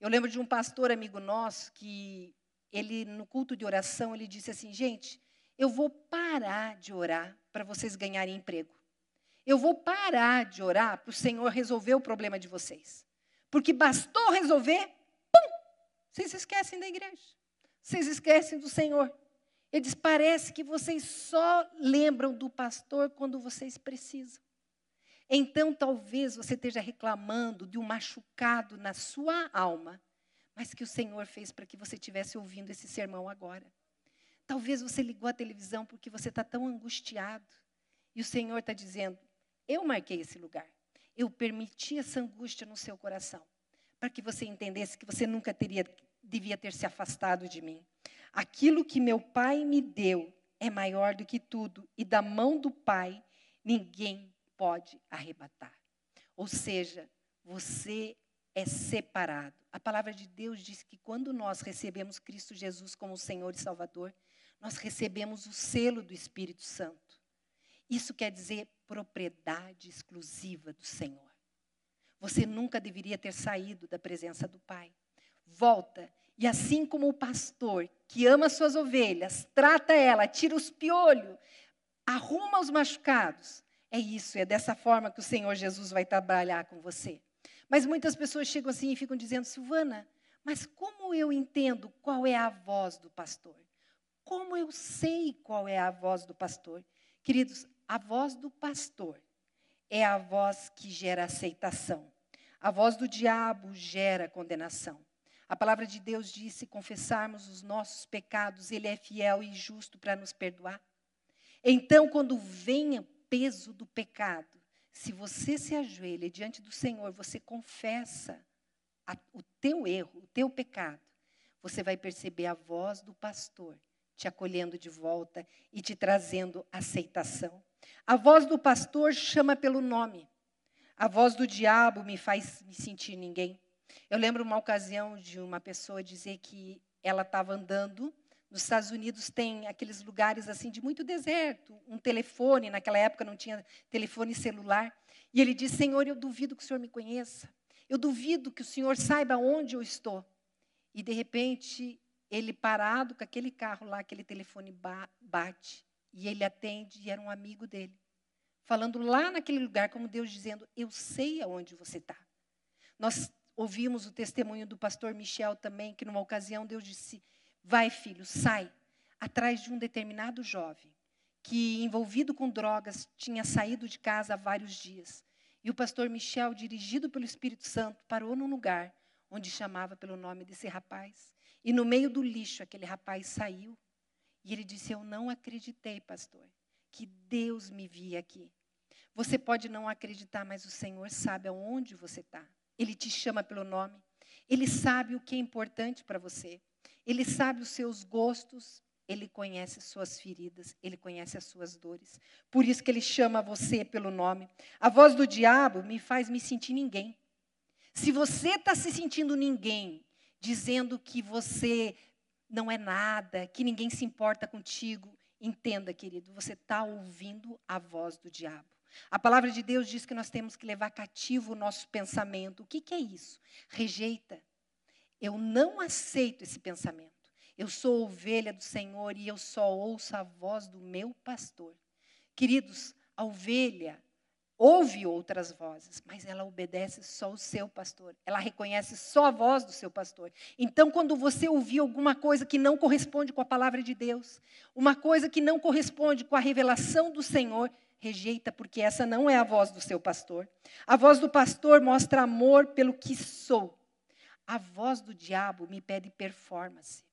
Eu 0.00 0.08
lembro 0.08 0.30
de 0.30 0.38
um 0.38 0.46
pastor 0.46 0.90
amigo 0.90 1.20
nosso 1.20 1.72
que 1.72 2.34
ele 2.72 3.04
no 3.04 3.26
culto 3.26 3.54
de 3.54 3.64
oração 3.64 4.14
ele 4.14 4.26
disse 4.26 4.50
assim, 4.50 4.72
gente, 4.72 5.22
eu 5.58 5.68
vou 5.68 5.90
parar 5.90 6.76
de 6.78 6.92
orar 6.92 7.38
para 7.52 7.64
vocês 7.64 7.96
ganharem 7.96 8.36
emprego. 8.36 8.74
Eu 9.44 9.58
vou 9.58 9.74
parar 9.74 10.44
de 10.46 10.62
orar 10.62 10.98
para 10.98 11.10
o 11.10 11.12
Senhor 11.12 11.48
resolver 11.50 11.94
o 11.94 12.00
problema 12.00 12.38
de 12.38 12.48
vocês. 12.48 13.04
Porque 13.50 13.72
bastou 13.72 14.30
resolver, 14.30 14.86
pum, 15.30 15.50
vocês 16.10 16.32
esquecem 16.32 16.78
da 16.78 16.88
igreja. 16.88 17.22
Vocês 17.82 18.06
esquecem 18.06 18.58
do 18.58 18.68
Senhor. 18.68 19.12
Ele 19.72 19.82
diz: 19.82 19.94
parece 19.94 20.52
que 20.52 20.64
vocês 20.64 21.04
só 21.04 21.68
lembram 21.74 22.32
do 22.32 22.48
pastor 22.48 23.10
quando 23.10 23.38
vocês 23.38 23.76
precisam. 23.76 24.42
Então, 25.32 25.72
talvez 25.72 26.34
você 26.34 26.54
esteja 26.54 26.80
reclamando 26.80 27.64
de 27.64 27.78
um 27.78 27.84
machucado 27.84 28.76
na 28.76 28.92
sua 28.92 29.48
alma, 29.52 30.02
mas 30.56 30.74
que 30.74 30.82
o 30.82 30.86
Senhor 30.86 31.24
fez 31.24 31.52
para 31.52 31.64
que 31.64 31.76
você 31.76 31.94
estivesse 31.94 32.36
ouvindo 32.36 32.70
esse 32.70 32.88
sermão 32.88 33.28
agora. 33.28 33.64
Talvez 34.44 34.82
você 34.82 35.00
ligou 35.00 35.28
a 35.28 35.32
televisão 35.32 35.86
porque 35.86 36.10
você 36.10 36.30
está 36.30 36.42
tão 36.42 36.66
angustiado. 36.66 37.46
E 38.12 38.20
o 38.20 38.24
Senhor 38.24 38.58
está 38.58 38.72
dizendo: 38.72 39.16
Eu 39.68 39.84
marquei 39.84 40.20
esse 40.20 40.36
lugar. 40.36 40.66
Eu 41.16 41.30
permiti 41.30 41.96
essa 41.96 42.18
angústia 42.18 42.66
no 42.66 42.76
seu 42.76 42.98
coração. 42.98 43.46
Para 44.00 44.10
que 44.10 44.20
você 44.20 44.44
entendesse 44.44 44.98
que 44.98 45.06
você 45.06 45.28
nunca 45.28 45.54
teria, 45.54 45.84
devia 46.20 46.56
ter 46.56 46.72
se 46.72 46.84
afastado 46.84 47.48
de 47.48 47.62
mim. 47.62 47.86
Aquilo 48.32 48.84
que 48.84 48.98
meu 48.98 49.20
Pai 49.20 49.64
me 49.64 49.80
deu 49.80 50.34
é 50.58 50.68
maior 50.68 51.14
do 51.14 51.24
que 51.24 51.38
tudo. 51.38 51.88
E 51.96 52.04
da 52.04 52.20
mão 52.20 52.60
do 52.60 52.72
Pai, 52.72 53.22
ninguém 53.64 54.34
pode 54.60 55.00
arrebatar. 55.10 55.72
Ou 56.36 56.46
seja, 56.46 57.08
você 57.42 58.14
é 58.54 58.66
separado. 58.66 59.56
A 59.72 59.80
palavra 59.80 60.12
de 60.12 60.28
Deus 60.28 60.60
diz 60.60 60.82
que 60.82 60.98
quando 60.98 61.32
nós 61.32 61.62
recebemos 61.62 62.18
Cristo 62.18 62.54
Jesus 62.54 62.94
como 62.94 63.16
Senhor 63.16 63.54
e 63.54 63.58
Salvador, 63.58 64.14
nós 64.60 64.76
recebemos 64.76 65.46
o 65.46 65.52
selo 65.54 66.02
do 66.02 66.12
Espírito 66.12 66.62
Santo. 66.62 67.22
Isso 67.88 68.12
quer 68.12 68.30
dizer 68.30 68.68
propriedade 68.86 69.88
exclusiva 69.88 70.74
do 70.74 70.84
Senhor. 70.84 71.34
Você 72.18 72.44
nunca 72.44 72.78
deveria 72.78 73.16
ter 73.16 73.32
saído 73.32 73.88
da 73.88 73.98
presença 73.98 74.46
do 74.46 74.58
Pai. 74.58 74.92
Volta, 75.46 76.12
e 76.36 76.46
assim 76.46 76.84
como 76.84 77.08
o 77.08 77.14
pastor 77.14 77.88
que 78.06 78.26
ama 78.26 78.50
suas 78.50 78.76
ovelhas, 78.76 79.48
trata 79.54 79.94
ela, 79.94 80.28
tira 80.28 80.54
os 80.54 80.68
piolhos, 80.68 81.38
arruma 82.06 82.60
os 82.60 82.68
machucados, 82.68 83.64
é 83.90 83.98
isso, 83.98 84.38
é 84.38 84.44
dessa 84.44 84.74
forma 84.74 85.10
que 85.10 85.20
o 85.20 85.22
Senhor 85.22 85.54
Jesus 85.54 85.90
vai 85.90 86.04
trabalhar 86.04 86.64
com 86.66 86.80
você. 86.80 87.20
Mas 87.68 87.84
muitas 87.84 88.14
pessoas 88.14 88.48
chegam 88.48 88.70
assim 88.70 88.92
e 88.92 88.96
ficam 88.96 89.16
dizendo, 89.16 89.44
Silvana, 89.44 90.06
mas 90.44 90.64
como 90.64 91.12
eu 91.14 91.32
entendo 91.32 91.90
qual 92.00 92.26
é 92.26 92.34
a 92.34 92.48
voz 92.48 92.98
do 92.98 93.10
pastor? 93.10 93.56
Como 94.24 94.56
eu 94.56 94.70
sei 94.70 95.34
qual 95.42 95.66
é 95.66 95.78
a 95.78 95.90
voz 95.90 96.24
do 96.24 96.34
pastor? 96.34 96.84
Queridos, 97.22 97.66
a 97.86 97.98
voz 97.98 98.34
do 98.34 98.50
pastor 98.50 99.20
é 99.88 100.04
a 100.04 100.18
voz 100.18 100.70
que 100.74 100.88
gera 100.88 101.24
aceitação. 101.24 102.12
A 102.60 102.70
voz 102.70 102.96
do 102.96 103.08
diabo 103.08 103.74
gera 103.74 104.28
condenação. 104.28 105.04
A 105.48 105.56
palavra 105.56 105.84
de 105.84 105.98
Deus 105.98 106.32
diz: 106.32 106.54
se 106.54 106.66
confessarmos 106.66 107.48
os 107.48 107.62
nossos 107.62 108.06
pecados, 108.06 108.70
Ele 108.70 108.86
é 108.86 108.96
fiel 108.96 109.42
e 109.42 109.52
justo 109.52 109.98
para 109.98 110.14
nos 110.14 110.32
perdoar. 110.32 110.80
Então, 111.64 112.08
quando 112.08 112.36
o 112.36 112.38
peso 113.30 113.72
do 113.72 113.86
pecado, 113.86 114.60
se 114.92 115.12
você 115.12 115.56
se 115.56 115.74
ajoelha 115.74 116.28
diante 116.28 116.60
do 116.60 116.70
Senhor, 116.70 117.12
você 117.12 117.40
confessa 117.40 118.44
a, 119.06 119.16
o 119.32 119.42
teu 119.60 119.86
erro, 119.86 120.20
o 120.20 120.26
teu 120.26 120.50
pecado, 120.50 121.00
você 121.62 121.82
vai 121.82 121.96
perceber 121.96 122.46
a 122.46 122.54
voz 122.54 123.00
do 123.00 123.14
pastor 123.14 123.78
te 124.20 124.28
acolhendo 124.28 124.78
de 124.78 124.90
volta 124.90 125.48
e 125.72 125.80
te 125.80 125.96
trazendo 125.96 126.66
aceitação. 126.70 127.64
A 128.06 128.16
voz 128.16 128.44
do 128.44 128.58
pastor 128.58 129.14
chama 129.14 129.56
pelo 129.56 129.80
nome. 129.80 130.28
A 130.94 131.08
voz 131.08 131.34
do 131.34 131.46
diabo 131.46 132.04
me 132.04 132.18
faz 132.18 132.60
me 132.60 132.74
sentir 132.74 133.16
ninguém. 133.16 133.58
Eu 134.10 134.18
lembro 134.18 134.44
uma 134.44 134.58
ocasião 134.58 135.16
de 135.18 135.40
uma 135.40 135.58
pessoa 135.58 136.02
dizer 136.02 136.36
que 136.36 136.82
ela 137.02 137.22
estava 137.22 137.54
andando. 137.54 138.12
Nos 138.50 138.62
Estados 138.62 138.90
Unidos 138.90 139.30
tem 139.30 139.68
aqueles 139.68 140.02
lugares 140.02 140.48
assim 140.48 140.70
de 140.70 140.82
muito 140.82 141.04
deserto, 141.04 141.80
um 141.86 141.96
telefone, 141.96 142.68
naquela 142.68 142.98
época 142.98 143.24
não 143.24 143.36
tinha 143.36 143.64
telefone 143.88 144.34
celular. 144.34 144.92
E 145.32 145.40
ele 145.40 145.54
disse: 145.54 145.76
Senhor, 145.76 146.06
eu 146.06 146.16
duvido 146.16 146.56
que 146.56 146.62
o 146.62 146.66
Senhor 146.66 146.80
me 146.80 146.88
conheça. 146.88 147.48
Eu 147.88 147.96
duvido 147.96 148.50
que 148.50 148.62
o 148.62 148.64
Senhor 148.64 148.96
saiba 148.96 149.36
onde 149.36 149.76
eu 149.76 149.82
estou. 149.82 150.24
E 150.92 151.02
de 151.02 151.12
repente 151.12 152.00
ele 152.30 152.52
parado 152.52 153.14
com 153.14 153.24
aquele 153.24 153.50
carro 153.50 153.86
lá, 153.86 154.00
aquele 154.00 154.22
telefone 154.22 154.72
bate, 155.20 155.84
e 156.12 156.28
ele 156.28 156.44
atende, 156.44 157.00
e 157.02 157.10
era 157.10 157.20
um 157.20 157.30
amigo 157.30 157.66
dele. 157.66 157.98
Falando 158.64 159.00
lá 159.00 159.30
naquele 159.30 159.58
lugar, 159.58 159.88
como 159.88 160.08
Deus 160.08 160.30
dizendo: 160.30 160.68
Eu 160.76 160.90
sei 160.90 161.40
aonde 161.40 161.74
você 161.74 161.98
está. 161.98 162.16
Nós 162.98 163.32
ouvimos 163.56 164.06
o 164.06 164.12
testemunho 164.12 164.66
do 164.66 164.76
pastor 164.76 165.14
Michel 165.14 165.54
também, 165.54 165.94
que 165.94 166.04
numa 166.04 166.20
ocasião 166.20 166.66
Deus 166.66 166.82
disse: 166.82 167.22
Vai, 167.62 167.90
filho, 167.90 168.24
sai, 168.24 168.72
atrás 169.18 169.62
de 169.62 169.72
um 169.72 169.78
determinado 169.78 170.42
jovem, 170.42 170.94
que 171.42 171.82
envolvido 171.82 172.34
com 172.34 172.48
drogas 172.48 173.08
tinha 173.16 173.44
saído 173.44 173.88
de 173.88 173.98
casa 173.98 174.34
há 174.34 174.36
vários 174.36 174.74
dias. 174.74 175.24
E 175.62 175.70
o 175.70 175.74
pastor 175.74 176.08
Michel, 176.08 176.54
dirigido 176.54 177.10
pelo 177.10 177.24
Espírito 177.24 177.66
Santo, 177.66 178.02
parou 178.08 178.34
num 178.34 178.48
lugar 178.48 178.94
onde 179.30 179.50
chamava 179.50 179.94
pelo 179.94 180.16
nome 180.16 180.44
desse 180.44 180.66
rapaz. 180.66 181.32
E 181.62 181.72
no 181.72 181.84
meio 181.84 182.08
do 182.08 182.22
lixo, 182.22 182.62
aquele 182.62 182.86
rapaz 182.86 183.26
saiu. 183.26 183.78
E 184.42 184.52
ele 184.52 184.64
disse: 184.64 184.92
Eu 184.92 185.04
não 185.04 185.28
acreditei, 185.28 186.00
pastor, 186.00 186.48
que 186.90 187.06
Deus 187.06 187.68
me 187.68 187.86
via 187.86 188.18
aqui. 188.18 188.50
Você 189.14 189.38
pode 189.38 189.68
não 189.68 189.88
acreditar, 189.88 190.44
mas 190.44 190.64
o 190.64 190.70
Senhor 190.70 191.10
sabe 191.10 191.48
aonde 191.48 191.94
você 191.94 192.20
está. 192.20 192.46
Ele 192.78 192.94
te 192.94 193.10
chama 193.10 193.42
pelo 193.42 193.64
nome. 193.64 194.02
Ele 194.48 194.66
sabe 194.66 195.14
o 195.14 195.20
que 195.20 195.34
é 195.34 195.38
importante 195.38 196.02
para 196.02 196.18
você. 196.18 196.60
Ele 197.10 197.24
sabe 197.24 197.62
os 197.62 197.68
seus 197.68 198.04
gostos. 198.04 198.82
Ele 199.08 199.28
conhece 199.28 199.80
suas 199.80 200.20
feridas, 200.20 200.76
ele 200.80 200.96
conhece 200.96 201.36
as 201.36 201.44
suas 201.44 201.74
dores. 201.74 202.20
Por 202.48 202.64
isso 202.64 202.80
que 202.80 202.88
ele 202.92 203.00
chama 203.00 203.42
você 203.42 203.84
pelo 203.84 204.08
nome. 204.08 204.48
A 204.78 204.88
voz 204.88 205.16
do 205.16 205.26
diabo 205.26 205.82
me 205.82 205.98
faz 205.98 206.30
me 206.30 206.38
sentir 206.38 206.72
ninguém. 206.72 207.18
Se 207.92 208.12
você 208.12 208.50
está 208.50 208.72
se 208.72 208.92
sentindo 208.92 209.34
ninguém 209.34 210.06
dizendo 210.38 210.96
que 210.96 211.20
você 211.20 211.96
não 212.48 212.70
é 212.70 212.78
nada, 212.78 213.48
que 213.48 213.64
ninguém 213.64 213.90
se 213.90 214.04
importa 214.04 214.46
contigo, 214.46 215.18
entenda, 215.40 215.92
querido, 215.92 216.32
você 216.32 216.52
está 216.52 216.84
ouvindo 216.84 217.58
a 217.66 217.80
voz 217.80 218.16
do 218.16 218.30
diabo. 218.30 218.68
A 219.10 219.18
palavra 219.18 219.50
de 219.50 219.60
Deus 219.60 219.88
diz 219.88 220.06
que 220.06 220.14
nós 220.14 220.30
temos 220.30 220.54
que 220.54 220.64
levar 220.64 220.90
cativo 220.90 221.52
o 221.52 221.56
nosso 221.56 221.88
pensamento. 221.88 222.62
O 222.62 222.66
que, 222.66 222.80
que 222.80 222.94
é 222.94 223.00
isso? 223.00 223.40
Rejeita. 223.68 224.40
Eu 225.20 225.36
não 225.36 225.80
aceito 225.80 226.42
esse 226.42 226.58
pensamento. 226.58 227.10
Eu 227.56 227.68
sou 227.68 228.04
ovelha 228.04 228.52
do 228.52 228.64
Senhor 228.64 229.16
e 229.16 229.28
eu 229.28 229.36
só 229.36 229.70
ouço 229.70 230.16
a 230.16 230.22
voz 230.22 230.66
do 230.66 230.78
meu 230.78 231.14
pastor. 231.22 231.74
Queridos, 232.34 232.94
a 233.16 233.24
ovelha 233.24 234.02
ouve 234.56 235.06
outras 235.06 235.52
vozes, 235.52 236.02
mas 236.06 236.26
ela 236.26 236.44
obedece 236.44 237.02
só 237.02 237.30
o 237.30 237.38
seu 237.38 237.66
pastor. 237.66 238.14
Ela 238.26 238.38
reconhece 238.38 238.94
só 238.94 239.24
a 239.24 239.30
voz 239.30 239.64
do 239.64 239.72
seu 239.72 239.90
pastor. 239.90 240.30
Então, 240.58 240.90
quando 240.90 241.16
você 241.16 241.48
ouvir 241.48 241.78
alguma 241.78 242.14
coisa 242.14 242.44
que 242.44 242.58
não 242.58 242.76
corresponde 242.76 243.32
com 243.32 243.40
a 243.40 243.44
palavra 243.44 243.82
de 243.82 243.94
Deus, 243.94 244.38
uma 244.74 244.94
coisa 244.94 245.30
que 245.30 245.40
não 245.40 245.58
corresponde 245.58 246.24
com 246.24 246.36
a 246.36 246.40
revelação 246.40 247.10
do 247.10 247.22
Senhor, 247.22 247.70
rejeita, 247.98 248.52
porque 248.52 248.82
essa 248.82 249.06
não 249.06 249.30
é 249.30 249.36
a 249.36 249.44
voz 249.44 249.70
do 249.70 249.80
seu 249.80 249.98
pastor. 249.98 250.46
A 250.86 250.94
voz 250.94 251.18
do 251.18 251.28
pastor 251.28 251.80
mostra 251.80 252.20
amor 252.20 252.68
pelo 252.68 252.92
que 252.92 253.16
sou. 253.16 253.79
A 254.50 254.58
voz 254.58 255.00
do 255.00 255.14
diabo 255.14 255.68
me 255.68 255.80
pede 255.80 256.10
performance. 256.10 257.04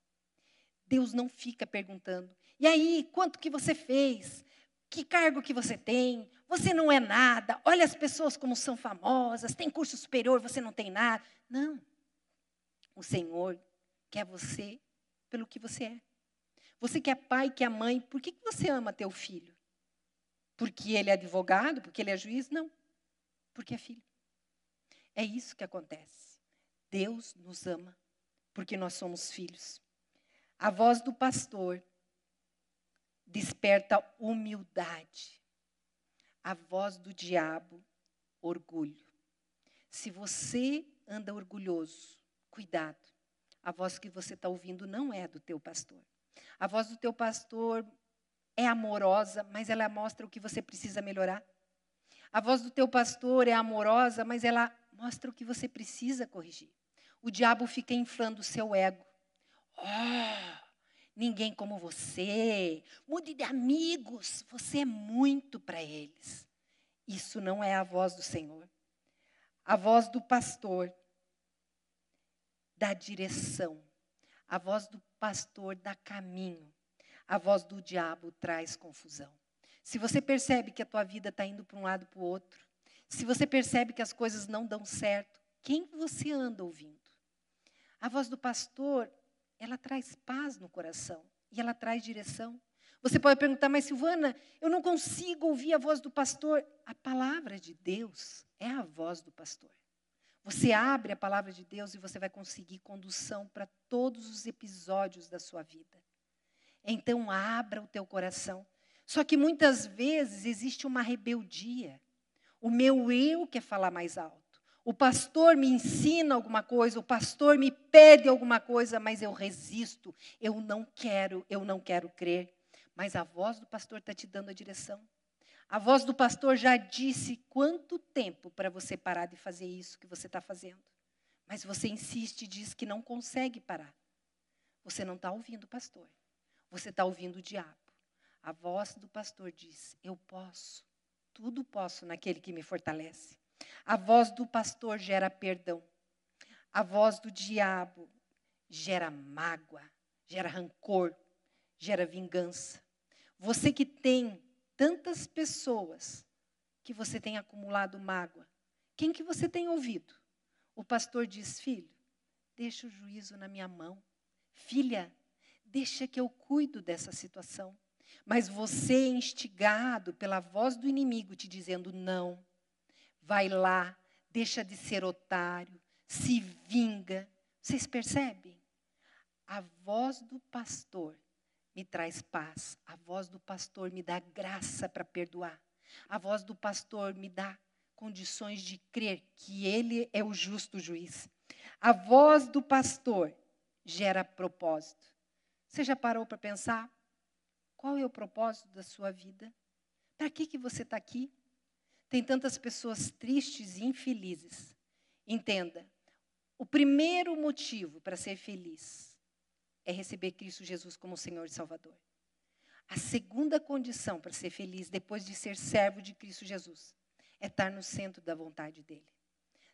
Deus 0.88 1.14
não 1.14 1.30
fica 1.30 1.68
perguntando: 1.68 2.36
"E 2.60 2.66
aí, 2.66 3.08
quanto 3.12 3.38
que 3.38 3.48
você 3.48 3.76
fez? 3.76 4.44
Que 4.90 5.04
cargo 5.04 5.44
que 5.44 5.54
você 5.54 5.78
tem? 5.78 6.28
Você 6.48 6.74
não 6.74 6.92
é 6.92 7.00
nada. 7.00 7.62
Olha 7.64 7.86
as 7.86 7.94
pessoas 7.94 8.36
como 8.36 8.56
são 8.56 8.76
famosas, 8.76 9.54
tem 9.54 9.70
curso 9.70 9.96
superior, 9.96 10.42
você 10.42 10.60
não 10.60 10.72
tem 10.74 10.90
nada. 10.90 11.24
Não. 11.48 11.80
O 12.96 13.04
Senhor 13.04 13.60
quer 14.10 14.26
você 14.26 14.80
pelo 15.30 15.46
que 15.46 15.60
você 15.60 15.84
é. 15.84 16.02
Você 16.80 17.00
que 17.00 17.12
é 17.12 17.16
pai, 17.16 17.52
que 17.52 17.64
é 17.64 17.70
mãe, 17.70 18.02
por 18.02 18.20
que 18.20 18.34
você 18.44 18.68
ama 18.68 18.92
teu 18.92 19.12
filho? 19.12 19.56
Porque 20.56 20.94
ele 20.94 21.12
é 21.12 21.14
advogado? 21.14 21.84
Porque 21.84 22.02
ele 22.02 22.10
é 22.10 22.18
juiz? 22.18 22.50
Não. 22.50 22.72
Porque 23.54 23.76
é 23.76 23.78
filho. 23.78 24.02
É 25.16 25.24
isso 25.24 25.56
que 25.56 25.64
acontece. 25.64 26.27
Deus 26.90 27.34
nos 27.36 27.66
ama 27.66 27.98
porque 28.54 28.76
nós 28.76 28.94
somos 28.94 29.32
filhos. 29.32 29.82
A 30.58 30.72
voz 30.72 31.02
do 31.02 31.14
pastor 31.14 31.84
desperta 33.26 34.04
humildade. 34.18 35.42
A 36.44 36.54
voz 36.54 36.98
do 36.98 37.14
diabo, 37.14 37.84
orgulho. 38.42 39.06
Se 39.90 40.10
você 40.10 40.86
anda 41.08 41.34
orgulhoso, 41.34 42.20
cuidado. 42.50 42.98
A 43.62 43.72
voz 43.72 44.00
que 44.00 44.10
você 44.10 44.34
está 44.34 44.48
ouvindo 44.50 44.88
não 44.88 45.14
é 45.14 45.28
do 45.28 45.40
teu 45.40 45.60
pastor. 45.60 46.02
A 46.60 46.68
voz 46.68 46.88
do 46.88 46.98
teu 46.98 47.14
pastor 47.14 47.86
é 48.56 48.66
amorosa, 48.66 49.44
mas 49.44 49.70
ela 49.70 49.88
mostra 49.88 50.26
o 50.26 50.30
que 50.30 50.40
você 50.40 50.62
precisa 50.62 51.02
melhorar. 51.02 51.44
A 52.32 52.42
voz 52.42 52.62
do 52.62 52.72
teu 52.72 52.88
pastor 52.88 53.48
é 53.48 53.54
amorosa, 53.54 54.26
mas 54.26 54.44
ela 54.44 54.76
mostra 54.92 55.30
o 55.30 55.34
que 55.34 55.46
você 55.46 55.68
precisa 55.68 56.26
corrigir. 56.26 56.72
O 57.22 57.32
diabo 57.32 57.68
fica 57.68 57.94
inflando 57.94 58.42
o 58.42 58.44
seu 58.44 58.74
ego. 58.74 59.06
Oh, 59.78 60.68
ninguém 61.16 61.54
como 61.54 61.78
você. 61.78 62.84
Mude 63.08 63.34
de 63.34 63.44
amigos. 63.44 64.46
Você 64.50 64.80
é 64.80 64.86
muito 64.86 65.60
para 65.60 65.82
eles. 65.82 66.48
Isso 67.08 67.40
não 67.40 67.64
é 67.64 67.76
a 67.76 67.84
voz 67.84 68.16
do 68.16 68.22
Senhor. 68.22 68.70
A 69.66 69.76
voz 69.76 70.10
do 70.10 70.22
pastor 70.22 70.94
dá 72.76 72.94
direção. 72.94 73.84
A 74.48 74.58
voz 74.58 74.88
do 74.88 75.00
pastor 75.20 75.76
dá 75.76 75.96
caminho. 75.96 76.74
A 77.28 77.38
voz 77.38 77.64
do 77.64 77.82
diabo 77.82 78.32
traz 78.34 78.76
confusão. 78.76 79.32
Se 79.84 79.98
você 79.98 80.22
percebe 80.22 80.72
que 80.72 80.82
a 80.82 80.86
tua 80.86 81.04
vida 81.04 81.30
está 81.30 81.46
indo 81.46 81.64
para 81.64 81.78
um 81.78 81.84
lado 81.84 82.06
para 82.08 82.20
o 82.20 82.24
outro, 82.24 82.60
se 83.10 83.26
você 83.26 83.48
percebe 83.48 83.94
que 83.94 84.02
as 84.02 84.14
coisas 84.14 84.48
não 84.48 84.66
dão 84.66 84.86
certo, 84.86 85.40
quem 85.64 85.86
você 85.86 86.32
anda 86.32 86.64
ouvindo? 86.64 87.07
A 88.00 88.10
voz 88.10 88.28
do 88.28 88.38
pastor, 88.38 89.12
ela 89.60 89.78
traz 89.78 90.16
paz 90.26 90.58
no 90.58 90.70
coração 90.70 91.24
e 91.52 91.60
ela 91.60 91.74
traz 91.74 92.04
direção. 92.04 92.60
Você 93.02 93.20
pode 93.20 93.40
perguntar, 93.40 93.70
mas 93.70 93.86
Silvana, 93.86 94.36
eu 94.60 94.70
não 94.70 94.82
consigo 94.82 95.48
ouvir 95.48 95.74
a 95.74 95.78
voz 95.78 96.00
do 96.00 96.10
pastor. 96.10 96.66
A 96.86 96.94
palavra 96.94 97.60
de 97.60 97.74
Deus 97.74 98.46
é 98.60 98.70
a 98.70 98.82
voz 98.82 99.22
do 99.22 99.32
pastor. 99.32 99.72
Você 100.44 100.72
abre 100.72 101.12
a 101.12 101.16
palavra 101.16 101.52
de 101.52 101.66
Deus 101.66 101.94
e 101.94 101.98
você 101.98 102.18
vai 102.18 102.30
conseguir 102.30 102.80
condução 102.80 103.48
para 103.48 103.68
todos 103.90 104.30
os 104.30 104.46
episódios 104.46 105.28
da 105.28 105.40
sua 105.40 105.62
vida. 105.62 106.02
Então 106.84 107.30
abra 107.30 107.82
o 107.82 107.88
teu 107.88 108.06
coração. 108.06 108.66
Só 109.06 109.24
que 109.24 109.36
muitas 109.36 109.86
vezes 109.86 110.46
existe 110.46 110.88
uma 110.88 111.02
rebeldia. 111.02 112.02
O 112.62 112.70
meu 112.70 113.12
eu 113.12 113.46
quer 113.46 113.62
falar 113.62 113.92
mais 113.92 114.18
alto. 114.18 114.47
O 114.88 114.94
pastor 114.94 115.58
me 115.58 115.68
ensina 115.68 116.34
alguma 116.34 116.64
coisa, 116.64 116.98
o 116.98 117.04
pastor 117.04 117.58
me 117.58 117.70
pede 117.70 118.30
alguma 118.30 118.58
coisa, 118.58 119.02
mas 119.02 119.22
eu 119.22 119.34
resisto. 119.34 120.16
Eu 120.40 120.62
não 120.62 120.86
quero, 120.86 121.46
eu 121.50 121.66
não 121.66 121.78
quero 121.78 122.08
crer. 122.08 122.56
Mas 122.96 123.14
a 123.14 123.22
voz 123.22 123.60
do 123.60 123.66
pastor 123.66 123.98
está 123.98 124.14
te 124.14 124.26
dando 124.26 124.48
a 124.48 124.54
direção. 124.54 125.06
A 125.68 125.78
voz 125.78 126.06
do 126.06 126.14
pastor 126.14 126.56
já 126.56 126.78
disse 126.78 127.36
quanto 127.50 128.00
tempo 128.00 128.50
para 128.50 128.70
você 128.70 128.96
parar 128.96 129.26
de 129.26 129.36
fazer 129.36 129.66
isso 129.66 130.00
que 130.00 130.08
você 130.08 130.28
está 130.28 130.40
fazendo. 130.40 130.82
Mas 131.46 131.66
você 131.66 131.90
insiste 131.90 132.44
e 132.44 132.48
diz 132.48 132.74
que 132.74 132.86
não 132.86 133.02
consegue 133.02 133.60
parar. 133.60 133.94
Você 134.86 135.04
não 135.04 135.16
está 135.16 135.30
ouvindo 135.34 135.66
o 135.66 135.68
pastor. 135.68 136.08
Você 136.72 136.92
está 136.92 137.04
ouvindo 137.04 137.40
o 137.40 137.42
diabo. 137.42 137.76
A 138.42 138.54
voz 138.54 138.96
do 138.96 139.10
pastor 139.10 139.52
diz: 139.52 139.98
Eu 140.02 140.16
posso, 140.16 140.86
tudo 141.34 141.62
posso 141.62 142.06
naquele 142.06 142.40
que 142.40 142.54
me 142.54 142.64
fortalece. 142.64 143.36
A 143.86 143.96
voz 143.96 144.32
do 144.32 144.46
pastor 144.46 145.00
gera 145.00 145.30
perdão. 145.30 145.84
A 146.74 146.84
voz 146.84 147.20
do 147.20 147.32
diabo 147.32 148.10
gera 148.70 149.10
mágoa, 149.10 149.82
gera 150.26 150.50
rancor, 150.50 151.16
gera 151.78 152.06
vingança. 152.06 152.84
Você 153.40 153.72
que 153.72 153.86
tem 153.86 154.42
tantas 154.76 155.26
pessoas 155.26 156.26
que 156.84 156.94
você 156.94 157.20
tem 157.20 157.38
acumulado 157.38 158.00
mágoa, 158.00 158.48
quem 158.96 159.14
que 159.14 159.24
você 159.24 159.48
tem 159.48 159.70
ouvido? 159.70 160.14
O 160.76 160.84
pastor 160.84 161.26
diz: 161.28 161.60
Filho, 161.60 161.90
deixa 162.56 162.88
o 162.88 162.90
juízo 162.90 163.38
na 163.38 163.48
minha 163.48 163.68
mão. 163.68 164.02
Filha, 164.54 165.14
deixa 165.66 166.08
que 166.08 166.20
eu 166.20 166.30
cuido 166.30 166.82
dessa 166.82 167.12
situação. 167.12 167.78
Mas 168.26 168.48
você 168.48 168.94
é 168.94 169.08
instigado 169.08 170.14
pela 170.14 170.40
voz 170.40 170.76
do 170.76 170.88
inimigo 170.88 171.36
te 171.36 171.48
dizendo 171.48 171.94
não. 171.94 172.44
Vai 173.28 173.50
lá, 173.50 173.94
deixa 174.30 174.64
de 174.64 174.78
ser 174.78 175.04
otário, 175.04 175.82
se 176.08 176.40
vinga. 176.40 177.30
Vocês 177.62 177.86
percebem? 177.86 178.58
A 179.46 179.60
voz 179.84 180.22
do 180.22 180.40
pastor 180.40 181.14
me 181.76 181.84
traz 181.84 182.22
paz. 182.22 182.80
A 182.86 182.96
voz 182.96 183.28
do 183.28 183.38
pastor 183.38 183.92
me 183.92 184.02
dá 184.02 184.22
graça 184.22 184.88
para 184.88 185.04
perdoar. 185.04 185.60
A 186.08 186.18
voz 186.18 186.46
do 186.46 186.56
pastor 186.56 187.14
me 187.16 187.28
dá 187.28 187.60
condições 187.98 188.62
de 188.62 188.78
crer 188.94 189.22
que 189.36 189.66
ele 189.66 190.10
é 190.14 190.24
o 190.24 190.34
justo 190.34 190.80
juiz. 190.80 191.30
A 191.82 191.92
voz 191.92 192.48
do 192.48 192.62
pastor 192.62 193.36
gera 193.84 194.24
propósito. 194.24 195.06
Você 195.68 195.84
já 195.84 195.98
parou 195.98 196.26
para 196.26 196.38
pensar? 196.38 196.90
Qual 197.76 197.98
é 197.98 198.06
o 198.06 198.10
propósito 198.10 198.70
da 198.70 198.84
sua 198.84 199.12
vida? 199.12 199.54
Para 200.18 200.30
que, 200.30 200.48
que 200.48 200.58
você 200.58 200.84
está 200.84 200.96
aqui? 200.96 201.30
Tem 202.10 202.24
tantas 202.24 202.58
pessoas 202.58 203.12
tristes 203.12 203.78
e 203.78 203.84
infelizes. 203.84 204.76
Entenda, 205.26 205.86
o 206.58 206.66
primeiro 206.66 207.36
motivo 207.36 208.00
para 208.02 208.16
ser 208.16 208.38
feliz 208.38 209.18
é 209.86 209.92
receber 209.92 210.32
Cristo 210.32 210.64
Jesus 210.64 210.96
como 210.96 211.18
Senhor 211.18 211.46
e 211.46 211.50
Salvador. 211.50 211.98
A 212.88 212.98
segunda 212.98 213.60
condição 213.60 214.20
para 214.20 214.32
ser 214.32 214.50
feliz, 214.50 214.90
depois 214.90 215.26
de 215.26 215.36
ser 215.36 215.58
servo 215.58 216.02
de 216.02 216.14
Cristo 216.14 216.46
Jesus, 216.46 216.96
é 217.40 217.48
estar 217.48 217.70
no 217.72 217.84
centro 217.84 218.22
da 218.22 218.34
vontade 218.34 218.82
dEle. 218.82 219.06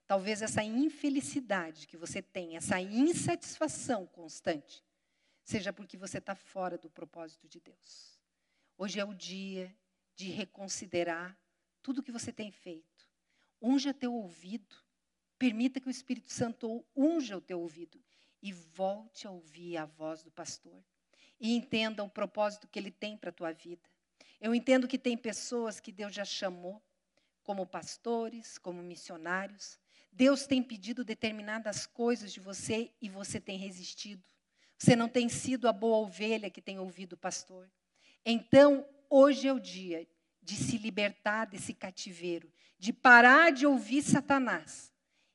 Talvez 0.08 0.42
essa 0.42 0.64
infelicidade 0.64 1.88
que 1.88 1.96
você 1.96 2.22
tem, 2.22 2.58
essa 2.58 2.82
insatisfação 2.82 4.06
constante, 4.08 4.84
seja 5.44 5.72
porque 5.72 5.98
você 5.98 6.18
está 6.18 6.36
fora 6.36 6.78
do 6.78 6.90
propósito 6.90 7.48
de 7.48 7.60
Deus. 7.60 8.20
Hoje 8.78 9.00
é 9.00 9.06
o 9.06 9.14
dia 9.14 9.74
de 10.16 10.30
reconsiderar 10.30 11.38
tudo 11.84 12.00
o 12.00 12.04
que 12.04 12.12
você 12.12 12.32
tem 12.32 12.52
feito. 12.52 13.08
Unja 13.62 13.94
teu 13.94 14.14
ouvido. 14.14 14.76
Permita 15.38 15.80
que 15.80 15.88
o 15.88 15.92
Espírito 15.92 16.32
Santo 16.32 16.86
unja 16.96 17.38
o 17.38 17.42
teu 17.42 17.60
ouvido 17.60 18.02
e 18.42 18.52
volte 18.52 19.28
a 19.28 19.32
ouvir 19.32 19.78
a 19.78 19.86
voz 19.86 20.24
do 20.24 20.32
pastor. 20.32 20.84
E 21.40 21.54
entenda 21.54 22.04
o 22.04 22.10
propósito 22.10 22.68
que 22.68 22.80
ele 22.80 22.92
tem 22.92 23.18
para 23.18 23.30
a 23.30 23.34
tua 23.34 23.52
vida. 23.52 23.88
Eu 24.40 24.56
entendo 24.56 24.88
que 24.88 24.98
tem 24.98 25.18
pessoas 25.18 25.80
que 25.80 25.92
Deus 25.92 26.14
já 26.14 26.26
chamou 26.26 26.82
como 27.44 27.66
pastores, 27.66 28.58
como 28.58 28.82
missionários. 28.82 29.78
Deus 30.12 30.48
tem 30.48 30.64
pedido 30.64 31.04
determinadas 31.04 31.86
coisas 31.86 32.32
de 32.32 32.40
você 32.40 32.94
e 33.02 33.10
você 33.10 33.40
tem 33.40 33.58
resistido. 33.58 34.24
Você 34.78 34.96
não 34.96 35.10
tem 35.10 35.28
sido 35.28 35.68
a 35.68 35.74
boa 35.74 35.98
ovelha 35.98 36.50
que 36.50 36.62
tem 36.62 36.80
ouvido 36.80 37.14
o 37.14 37.18
pastor. 37.18 37.70
Então, 38.26 38.86
hoje 39.10 39.48
é 39.48 39.54
o 39.54 39.60
dia 39.60 40.08
de 40.44 40.56
se 40.56 40.78
libertar 40.78 41.46
desse 41.46 41.74
cativeiro, 41.74 42.52
de 42.78 42.92
parar 42.92 43.52
de 43.52 43.66
ouvir 43.66 44.02
Satanás 44.04 44.94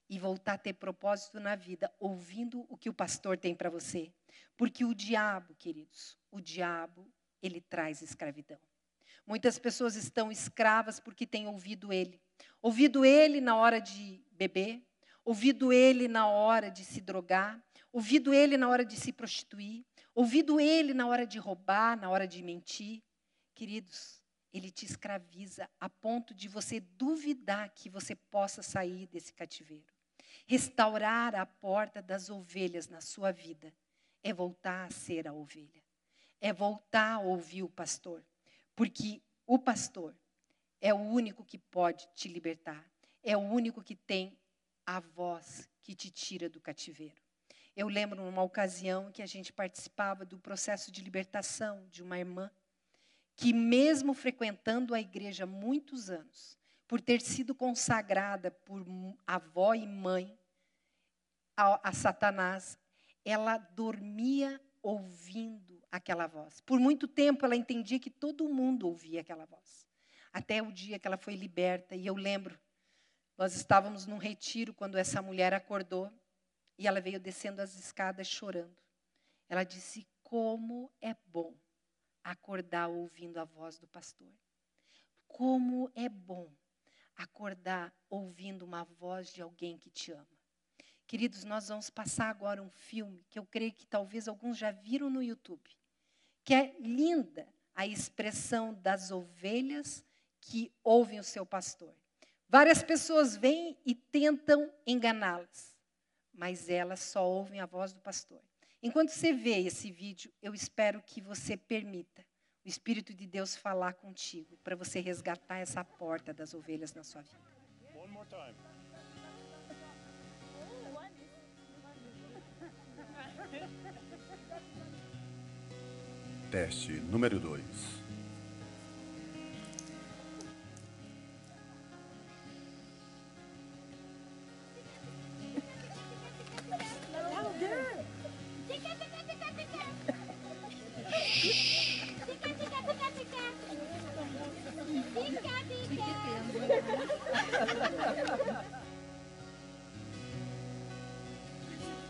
e 0.09 0.19
voltar 0.19 0.55
a 0.55 0.59
ter 0.59 0.75
propósito 0.75 1.41
na 1.41 1.55
vida, 1.55 1.93
ouvindo 1.99 2.67
o 2.69 2.77
que 2.77 2.89
o 2.89 2.95
pastor 2.95 3.37
tem 3.37 3.55
para 3.55 3.71
você. 3.71 4.13
Porque 4.57 4.85
o 4.85 4.95
diabo, 4.95 5.55
queridos, 5.55 6.17
o 6.31 6.41
diabo, 6.41 7.11
ele 7.43 7.61
traz 7.61 8.03
escravidão. 8.03 8.59
Muitas 9.27 9.59
pessoas 9.59 9.95
estão 9.95 10.33
escravas 10.33 10.99
porque 10.99 11.27
têm 11.27 11.47
ouvido 11.47 11.93
ele. 11.93 12.21
Ouvido 12.63 13.05
ele 13.05 13.41
na 13.41 13.57
hora 13.57 13.79
de 13.81 14.25
beber, 14.33 14.83
ouvido 15.25 15.73
ele 15.73 16.09
na 16.09 16.27
hora 16.27 16.71
de 16.71 16.85
se 16.85 17.01
drogar, 17.01 17.63
ouvido 17.93 18.33
ele 18.33 18.57
na 18.57 18.69
hora 18.69 18.85
de 18.85 18.97
se 18.97 19.13
prostituir, 19.13 19.85
ouvido 20.15 20.59
ele 20.59 20.95
na 20.95 21.07
hora 21.07 21.27
de 21.27 21.39
roubar, 21.39 21.99
na 22.01 22.09
hora 22.09 22.27
de 22.27 22.43
mentir. 22.43 23.03
Queridos, 23.55 24.18
ele 24.53 24.71
te 24.71 24.85
escraviza 24.85 25.69
a 25.81 25.89
ponto 25.89 26.35
de 26.35 26.49
você 26.49 26.81
duvidar 26.81 27.71
que 27.71 27.91
você 27.91 28.15
possa 28.15 28.63
sair 28.63 29.07
desse 29.07 29.33
cativeiro. 29.33 29.93
Restaurar 30.47 31.35
a 31.35 31.45
porta 31.45 32.01
das 32.01 32.31
ovelhas 32.31 32.89
na 32.89 33.01
sua 33.01 33.33
vida 33.33 33.75
é 34.23 34.33
voltar 34.33 34.87
a 34.87 34.91
ser 34.91 35.29
a 35.29 35.33
ovelha, 35.33 35.83
é 36.41 36.53
voltar 36.53 37.15
a 37.15 37.21
ouvir 37.21 37.63
o 37.63 37.69
pastor, 37.69 38.25
porque 38.75 39.23
o 39.47 39.59
pastor 39.59 40.17
é 40.81 40.93
o 40.93 40.99
único 40.99 41.45
que 41.45 41.59
pode 41.59 42.09
te 42.15 42.29
libertar, 42.29 42.85
é 43.23 43.37
o 43.37 43.41
único 43.41 43.83
que 43.83 43.95
tem 43.95 44.39
a 44.87 45.01
voz 45.01 45.69
que 45.83 45.95
te 45.95 46.11
tira 46.11 46.49
do 46.49 46.61
cativeiro. 46.61 47.21
Eu 47.77 47.89
lembro 47.89 48.23
numa 48.23 48.43
ocasião 48.43 49.13
que 49.13 49.23
a 49.23 49.27
gente 49.27 49.53
participava 49.53 50.25
do 50.25 50.39
processo 50.39 50.91
de 50.91 51.03
libertação 51.03 51.87
de 51.91 52.03
uma 52.03 52.19
irmã 52.19 52.51
que, 53.39 53.53
mesmo 53.53 54.15
frequentando 54.15 54.93
a 54.93 55.01
igreja 55.01 55.47
muitos 55.47 56.11
anos, 56.11 56.59
por 56.89 57.01
ter 57.01 57.21
sido 57.21 57.55
consagrada 57.55 58.51
por 58.51 58.85
avó 59.25 59.75
e 59.75 59.87
mãe 59.87 60.37
a, 61.57 61.89
a 61.89 61.93
Satanás, 61.93 62.77
ela 63.25 63.57
dormia 63.57 64.61
ouvindo 64.83 65.81
aquela 65.89 66.27
voz. 66.27 66.61
Por 66.63 66.81
muito 66.81 67.07
tempo 67.07 67.45
ela 67.45 67.55
entendia 67.55 68.01
que 68.01 68.11
todo 68.11 68.49
mundo 68.49 68.89
ouvia 68.89 69.21
aquela 69.21 69.47
voz. 69.47 69.87
Até 70.33 70.61
o 70.61 70.73
dia 70.73 70.99
que 70.99 71.07
ela 71.07 71.17
foi 71.17 71.37
liberta. 71.37 71.95
E 71.95 72.05
eu 72.09 72.17
lembro, 72.17 72.59
nós 73.37 73.55
estávamos 73.55 74.05
num 74.05 74.19
retiro 74.19 74.75
quando 74.75 74.99
essa 74.99 75.23
mulher 75.23 75.55
acordou 75.55 76.13
e 76.77 76.89
ela 76.89 77.01
veio 77.01 77.21
descendo 77.21 77.63
as 77.63 77.77
escadas 77.77 78.27
chorando. 78.27 78.83
Ela 79.49 79.63
disse: 79.63 80.09
Como 80.25 80.91
é 81.01 81.15
bom 81.27 81.55
acordar 82.23 82.89
ouvindo 82.89 83.39
a 83.39 83.45
voz 83.45 83.79
do 83.79 83.87
pastor. 83.87 84.33
Como 85.27 85.91
é 85.95 86.09
bom 86.09 86.51
acordar 87.17 87.93
ouvindo 88.09 88.65
uma 88.65 88.85
voz 88.85 89.33
de 89.33 89.43
alguém 89.43 89.77
que 89.77 89.91
te 89.91 90.13
ama. 90.13 90.39
Queridos, 91.07 91.43
nós 91.45 91.69
vamos 91.69 91.91
passar 91.91 92.29
agora 92.29 92.63
um 92.63 92.71
filme 92.71 93.25
que 93.29 93.39
eu 93.39 93.47
creio 93.47 93.73
que 93.73 93.87
talvez 93.87 94.29
alguns 94.29 94.59
já 94.59 94.71
viram 94.71 95.09
no 95.09 95.23
YouTube, 95.23 95.71
que 96.45 96.55
é 96.55 96.77
linda 96.79 97.49
a 97.75 97.87
expressão 97.87 98.75
das 98.75 99.11
ovelhas 99.11 100.05
que 100.41 100.73
ouvem 100.85 101.19
o 101.19 101.25
seu 101.25 101.47
pastor. 101.47 101.95
Várias 102.49 102.83
pessoas 102.83 103.37
vêm 103.37 103.77
e 103.85 103.95
tentam 103.95 104.73
enganá-las, 104.87 105.77
mas 106.33 106.69
elas 106.69 107.01
só 107.01 107.29
ouvem 107.29 107.61
a 107.61 107.67
voz 107.67 107.93
do 107.93 108.01
pastor. 108.01 108.43
Enquanto 108.81 109.11
você 109.11 109.33
vê 109.33 109.59
esse 109.59 109.91
vídeo, 109.91 110.33
eu 110.41 110.55
espero 110.55 111.03
que 111.03 111.21
você 111.21 111.57
permita 111.57 112.25
o 112.65 112.69
Espírito 112.69 113.13
de 113.13 113.27
Deus 113.27 113.57
falar 113.57 113.95
contigo 113.95 114.57
para 114.63 114.77
você 114.77 115.01
resgatar 115.01 115.59
essa 115.59 115.85
porta 115.85 116.33
das 116.33 116.55
ovelhas 116.55 116.93
na 116.93 117.03
sua 117.03 117.23
vida. 117.23 117.49
Teste 126.51 126.93
número 126.93 127.41
2. 127.41 128.08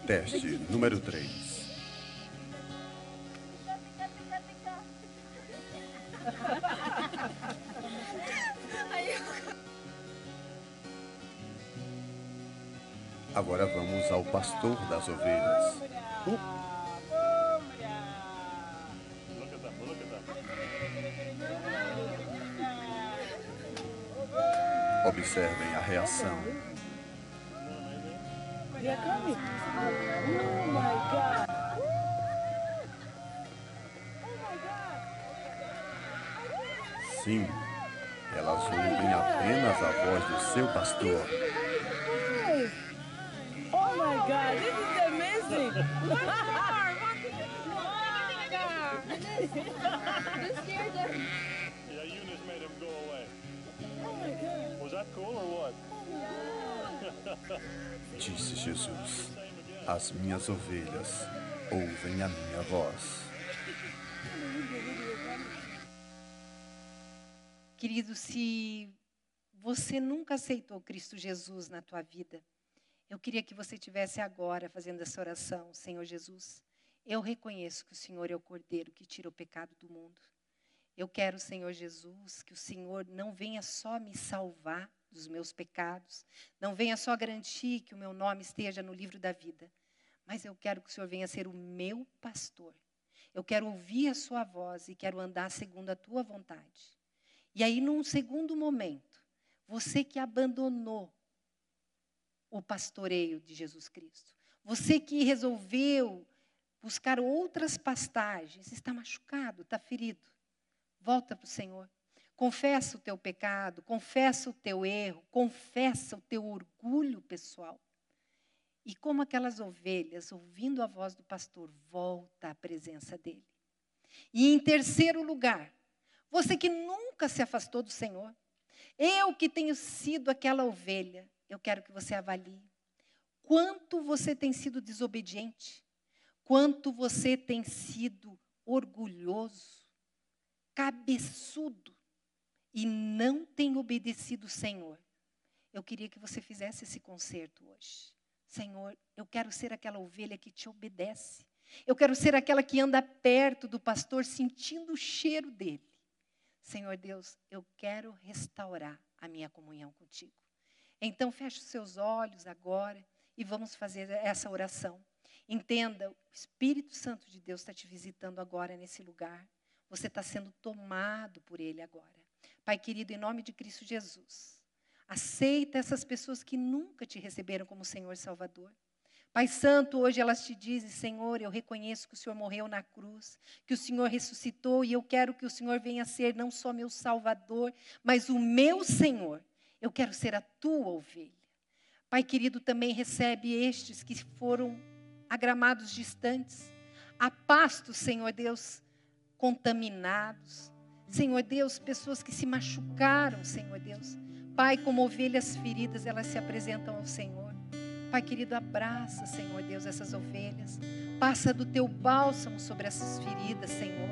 Teste 0.09 0.59
número 0.71 0.99
3. 1.01 1.23
Agora 13.35 13.67
vamos 13.67 14.11
ao 14.11 14.25
pastor 14.25 14.77
das 14.89 15.07
ovelhas. 15.11 15.75
Uh. 16.27 16.39
Observem 25.07 25.75
a 25.75 25.81
reação. 25.81 26.78
Sim, 37.29 37.47
elas 38.35 38.65
ouvem 38.65 39.13
apenas 39.13 39.77
a 39.83 39.93
voz 39.93 40.25
do 40.31 40.41
seu 40.55 40.67
pastor. 40.73 41.21
Oh 43.71 43.93
my 43.99 44.17
God, 44.27 44.57
this 44.57 44.73
is 44.73 44.97
amazing! 45.07 45.73
This 50.41 50.57
scared 50.57 50.95
them. 50.95 51.11
Yeah, 51.93 52.05
Eunice 52.05 52.45
made 52.47 52.63
him 52.63 52.73
go 52.81 52.89
away. 52.89 53.27
Was 54.81 54.93
that 54.93 55.07
cool 55.15 55.37
or 55.37 55.49
what? 55.59 55.75
Disse 58.17 58.55
Jesus: 58.57 59.29
As 59.87 60.13
minhas 60.13 60.49
ovelhas 60.49 61.27
ouvem 61.71 62.23
a 62.23 62.29
minha 62.29 62.63
voz. 62.71 63.28
Querido, 67.79 68.17
se 68.17 68.93
você 69.53 70.01
nunca 70.01 70.35
aceitou 70.35 70.81
Cristo 70.81 71.17
Jesus 71.17 71.69
na 71.69 71.81
tua 71.81 72.03
vida, 72.03 72.45
eu 73.09 73.21
queria 73.21 73.41
que 73.41 73.55
você 73.55 73.79
tivesse 73.79 74.21
agora 74.21 74.69
fazendo 74.69 75.01
essa 75.01 75.21
oração, 75.21 75.73
Senhor 75.73 76.05
Jesus. 76.05 76.61
Eu 77.07 77.21
reconheço 77.21 77.87
que 77.87 77.93
o 77.93 77.97
Senhor 77.97 78.29
é 78.33 78.35
o 78.35 78.41
Cordeiro 78.41 78.91
que 78.91 79.07
tira 79.07 79.29
o 79.29 79.33
pecado 79.33 79.77
do 79.77 79.89
mundo. 79.89 80.21
Eu 80.97 81.07
quero, 81.07 81.39
Senhor 81.39 81.73
Jesus, 81.73 82.43
que 82.43 82.53
o 82.53 82.57
Senhor 82.57 83.07
não 83.07 83.33
venha 83.33 83.63
só 83.63 84.01
me 84.01 84.13
salvar 84.13 84.91
dos 85.09 85.29
meus 85.29 85.53
pecados, 85.53 86.27
não 86.61 86.75
venha 86.75 86.97
só 86.97 87.17
garantir 87.17 87.83
que 87.83 87.95
o 87.95 87.99
meu 87.99 88.13
nome 88.13 88.43
esteja 88.43 88.83
no 88.83 88.93
livro 88.93 89.21
da 89.21 89.31
vida, 89.31 89.71
mas 90.27 90.45
eu 90.45 90.57
quero 90.57 90.83
que 90.83 90.91
o 90.91 90.93
Senhor 90.93 91.07
venha 91.07 91.29
ser 91.29 91.47
o 91.47 91.53
meu 91.53 92.05
pastor. 92.21 92.75
Eu 93.33 93.45
quero 93.45 93.67
ouvir 93.69 94.09
a 94.09 94.17
sua 94.17 94.43
voz 94.43 94.89
e 94.89 94.97
quero 94.97 95.21
andar 95.21 95.49
segundo 95.53 95.91
a 95.91 95.95
tua 95.95 96.25
vontade. 96.25 96.98
E 97.59 97.65
aí, 97.65 97.81
num 97.81 98.05
segundo 98.05 98.55
momento, 98.55 99.21
você 99.67 100.05
que 100.05 100.21
abandonou 100.21 101.13
o 102.49 102.63
pastoreio 102.63 103.41
de 103.41 103.53
Jesus 103.53 103.89
Cristo, 103.89 104.33
você 104.63 105.01
que 105.01 105.25
resolveu 105.25 106.25
buscar 106.81 107.19
outras 107.19 107.77
pastagens, 107.77 108.71
está 108.71 108.95
machucado, 108.95 109.63
está 109.63 109.77
ferido. 109.77 110.21
Volta 111.01 111.35
para 111.35 111.47
o 111.47 111.49
Senhor. 111.49 111.91
Confessa 112.37 112.97
o 112.97 113.01
teu 113.01 113.19
pecado, 113.19 113.83
confessa 113.83 114.51
o 114.51 114.53
teu 114.53 114.87
erro, 114.87 115.27
confessa 115.29 116.17
o 116.17 116.21
teu 116.21 116.47
orgulho 116.47 117.21
pessoal. 117.23 117.81
E 118.85 118.95
como 118.95 119.21
aquelas 119.21 119.59
ovelhas, 119.59 120.31
ouvindo 120.31 120.81
a 120.81 120.87
voz 120.87 121.13
do 121.17 121.25
pastor, 121.25 121.73
volta 121.91 122.51
à 122.51 122.55
presença 122.55 123.19
dele. 123.19 123.45
E 124.33 124.47
em 124.47 124.61
terceiro 124.61 125.25
lugar, 125.25 125.77
você 126.31 126.57
que 126.57 126.69
nunca 126.69 127.29
se 127.29 127.43
afastou 127.43 127.83
do 127.83 127.91
Senhor, 127.91 128.35
eu 128.99 129.35
que 129.35 129.49
tenho 129.49 129.75
sido 129.75 130.31
aquela 130.31 130.65
ovelha, 130.65 131.29
eu 131.49 131.59
quero 131.59 131.83
que 131.83 131.93
você 131.93 132.15
avalie 132.15 132.63
quanto 133.49 134.03
você 134.03 134.37
tem 134.37 134.53
sido 134.53 134.79
desobediente, 134.79 135.83
quanto 136.45 136.93
você 136.93 137.35
tem 137.35 137.65
sido 137.65 138.39
orgulhoso, 138.63 139.89
cabeçudo 140.75 141.97
e 142.75 142.85
não 142.85 143.47
tem 143.47 143.75
obedecido 143.79 144.47
o 144.47 144.51
Senhor, 144.51 145.01
eu 145.73 145.83
queria 145.83 146.11
que 146.11 146.19
você 146.19 146.43
fizesse 146.43 146.85
esse 146.85 147.01
concerto 147.01 147.67
hoje. 147.67 148.13
Senhor, 148.47 148.95
eu 149.17 149.25
quero 149.25 149.51
ser 149.51 149.73
aquela 149.73 149.99
ovelha 149.99 150.37
que 150.37 150.51
te 150.51 150.69
obedece. 150.69 151.47
Eu 151.87 151.97
quero 151.97 152.15
ser 152.15 152.35
aquela 152.35 152.63
que 152.63 152.79
anda 152.79 153.01
perto 153.01 153.67
do 153.67 153.81
pastor 153.81 154.27
sentindo 154.27 154.93
o 154.93 154.97
cheiro 154.97 155.51
dele. 155.51 155.88
Senhor 156.69 156.99
Deus, 156.99 157.39
eu 157.51 157.65
quero 157.79 158.11
restaurar 158.11 159.03
a 159.17 159.27
minha 159.27 159.49
comunhão 159.49 159.91
contigo. 159.93 160.35
Então, 161.01 161.33
feche 161.33 161.61
os 161.61 161.65
seus 161.65 161.97
olhos 161.97 162.47
agora 162.47 163.03
e 163.39 163.43
vamos 163.43 163.75
fazer 163.75 164.11
essa 164.11 164.51
oração. 164.51 165.03
Entenda, 165.49 166.11
o 166.11 166.17
Espírito 166.31 166.95
Santo 166.95 167.27
de 167.31 167.41
Deus 167.41 167.63
está 167.63 167.73
te 167.73 167.87
visitando 167.87 168.39
agora 168.39 168.77
nesse 168.77 169.03
lugar. 169.03 169.49
Você 169.89 170.09
está 170.09 170.23
sendo 170.23 170.53
tomado 170.61 171.41
por 171.41 171.59
Ele 171.59 171.81
agora. 171.81 172.23
Pai 172.67 172.79
querido, 172.79 173.15
em 173.15 173.17
nome 173.17 173.43
de 173.43 173.51
Cristo 173.55 173.87
Jesus, 173.87 174.63
aceita 175.07 175.79
essas 175.79 176.05
pessoas 176.05 176.43
que 176.43 176.59
nunca 176.59 177.07
te 177.07 177.19
receberam 177.19 177.65
como 177.65 177.83
Senhor 177.83 178.15
Salvador. 178.15 178.71
Pai 179.39 179.47
Santo, 179.47 180.01
hoje 180.01 180.21
elas 180.21 180.45
te 180.45 180.53
dizem: 180.53 180.91
Senhor, 180.91 181.41
eu 181.41 181.49
reconheço 181.49 182.09
que 182.09 182.15
o 182.15 182.17
Senhor 182.17 182.35
morreu 182.35 182.67
na 182.67 182.83
cruz, 182.83 183.39
que 183.65 183.73
o 183.73 183.77
Senhor 183.77 184.11
ressuscitou 184.11 184.85
e 184.85 184.95
eu 184.95 185.01
quero 185.01 185.33
que 185.33 185.47
o 185.47 185.49
Senhor 185.49 185.79
venha 185.79 186.05
ser 186.05 186.35
não 186.35 186.51
só 186.51 186.73
meu 186.73 186.91
Salvador, 186.91 187.73
mas 188.03 188.29
o 188.29 188.37
meu 188.37 188.83
Senhor. 188.83 189.41
Eu 189.81 189.93
quero 189.93 190.13
ser 190.13 190.35
a 190.35 190.41
tua 190.41 190.89
ovelha. 190.89 191.31
Pai 192.11 192.25
querido, 192.25 192.59
também 192.59 192.93
recebe 192.93 193.53
estes 193.53 194.03
que 194.03 194.17
foram 194.41 194.77
a 195.31 195.37
gramados 195.37 195.93
distantes, 195.93 196.73
a 197.17 197.31
pastos, 197.31 197.97
Senhor 197.97 198.33
Deus, 198.33 198.83
contaminados. 199.37 200.73
Senhor 201.09 201.45
Deus, 201.45 201.79
pessoas 201.79 202.25
que 202.25 202.33
se 202.33 202.45
machucaram, 202.45 203.45
Senhor 203.45 203.79
Deus. 203.79 204.19
Pai, 204.57 204.77
como 204.77 205.05
ovelhas 205.05 205.57
feridas, 205.59 206.07
elas 206.07 206.27
se 206.27 206.37
apresentam 206.37 206.97
ao 206.97 207.07
Senhor. 207.07 207.48
Pai 208.11 208.23
querido, 208.23 208.55
abraça, 208.55 209.27
Senhor 209.27 209.63
Deus, 209.63 209.85
essas 209.85 210.15
ovelhas. 210.15 210.81
Passa 211.21 211.53
do 211.53 211.67
teu 211.67 211.87
bálsamo 211.87 212.59
sobre 212.59 212.87
essas 212.87 213.23
feridas, 213.23 213.71
Senhor. 213.71 214.09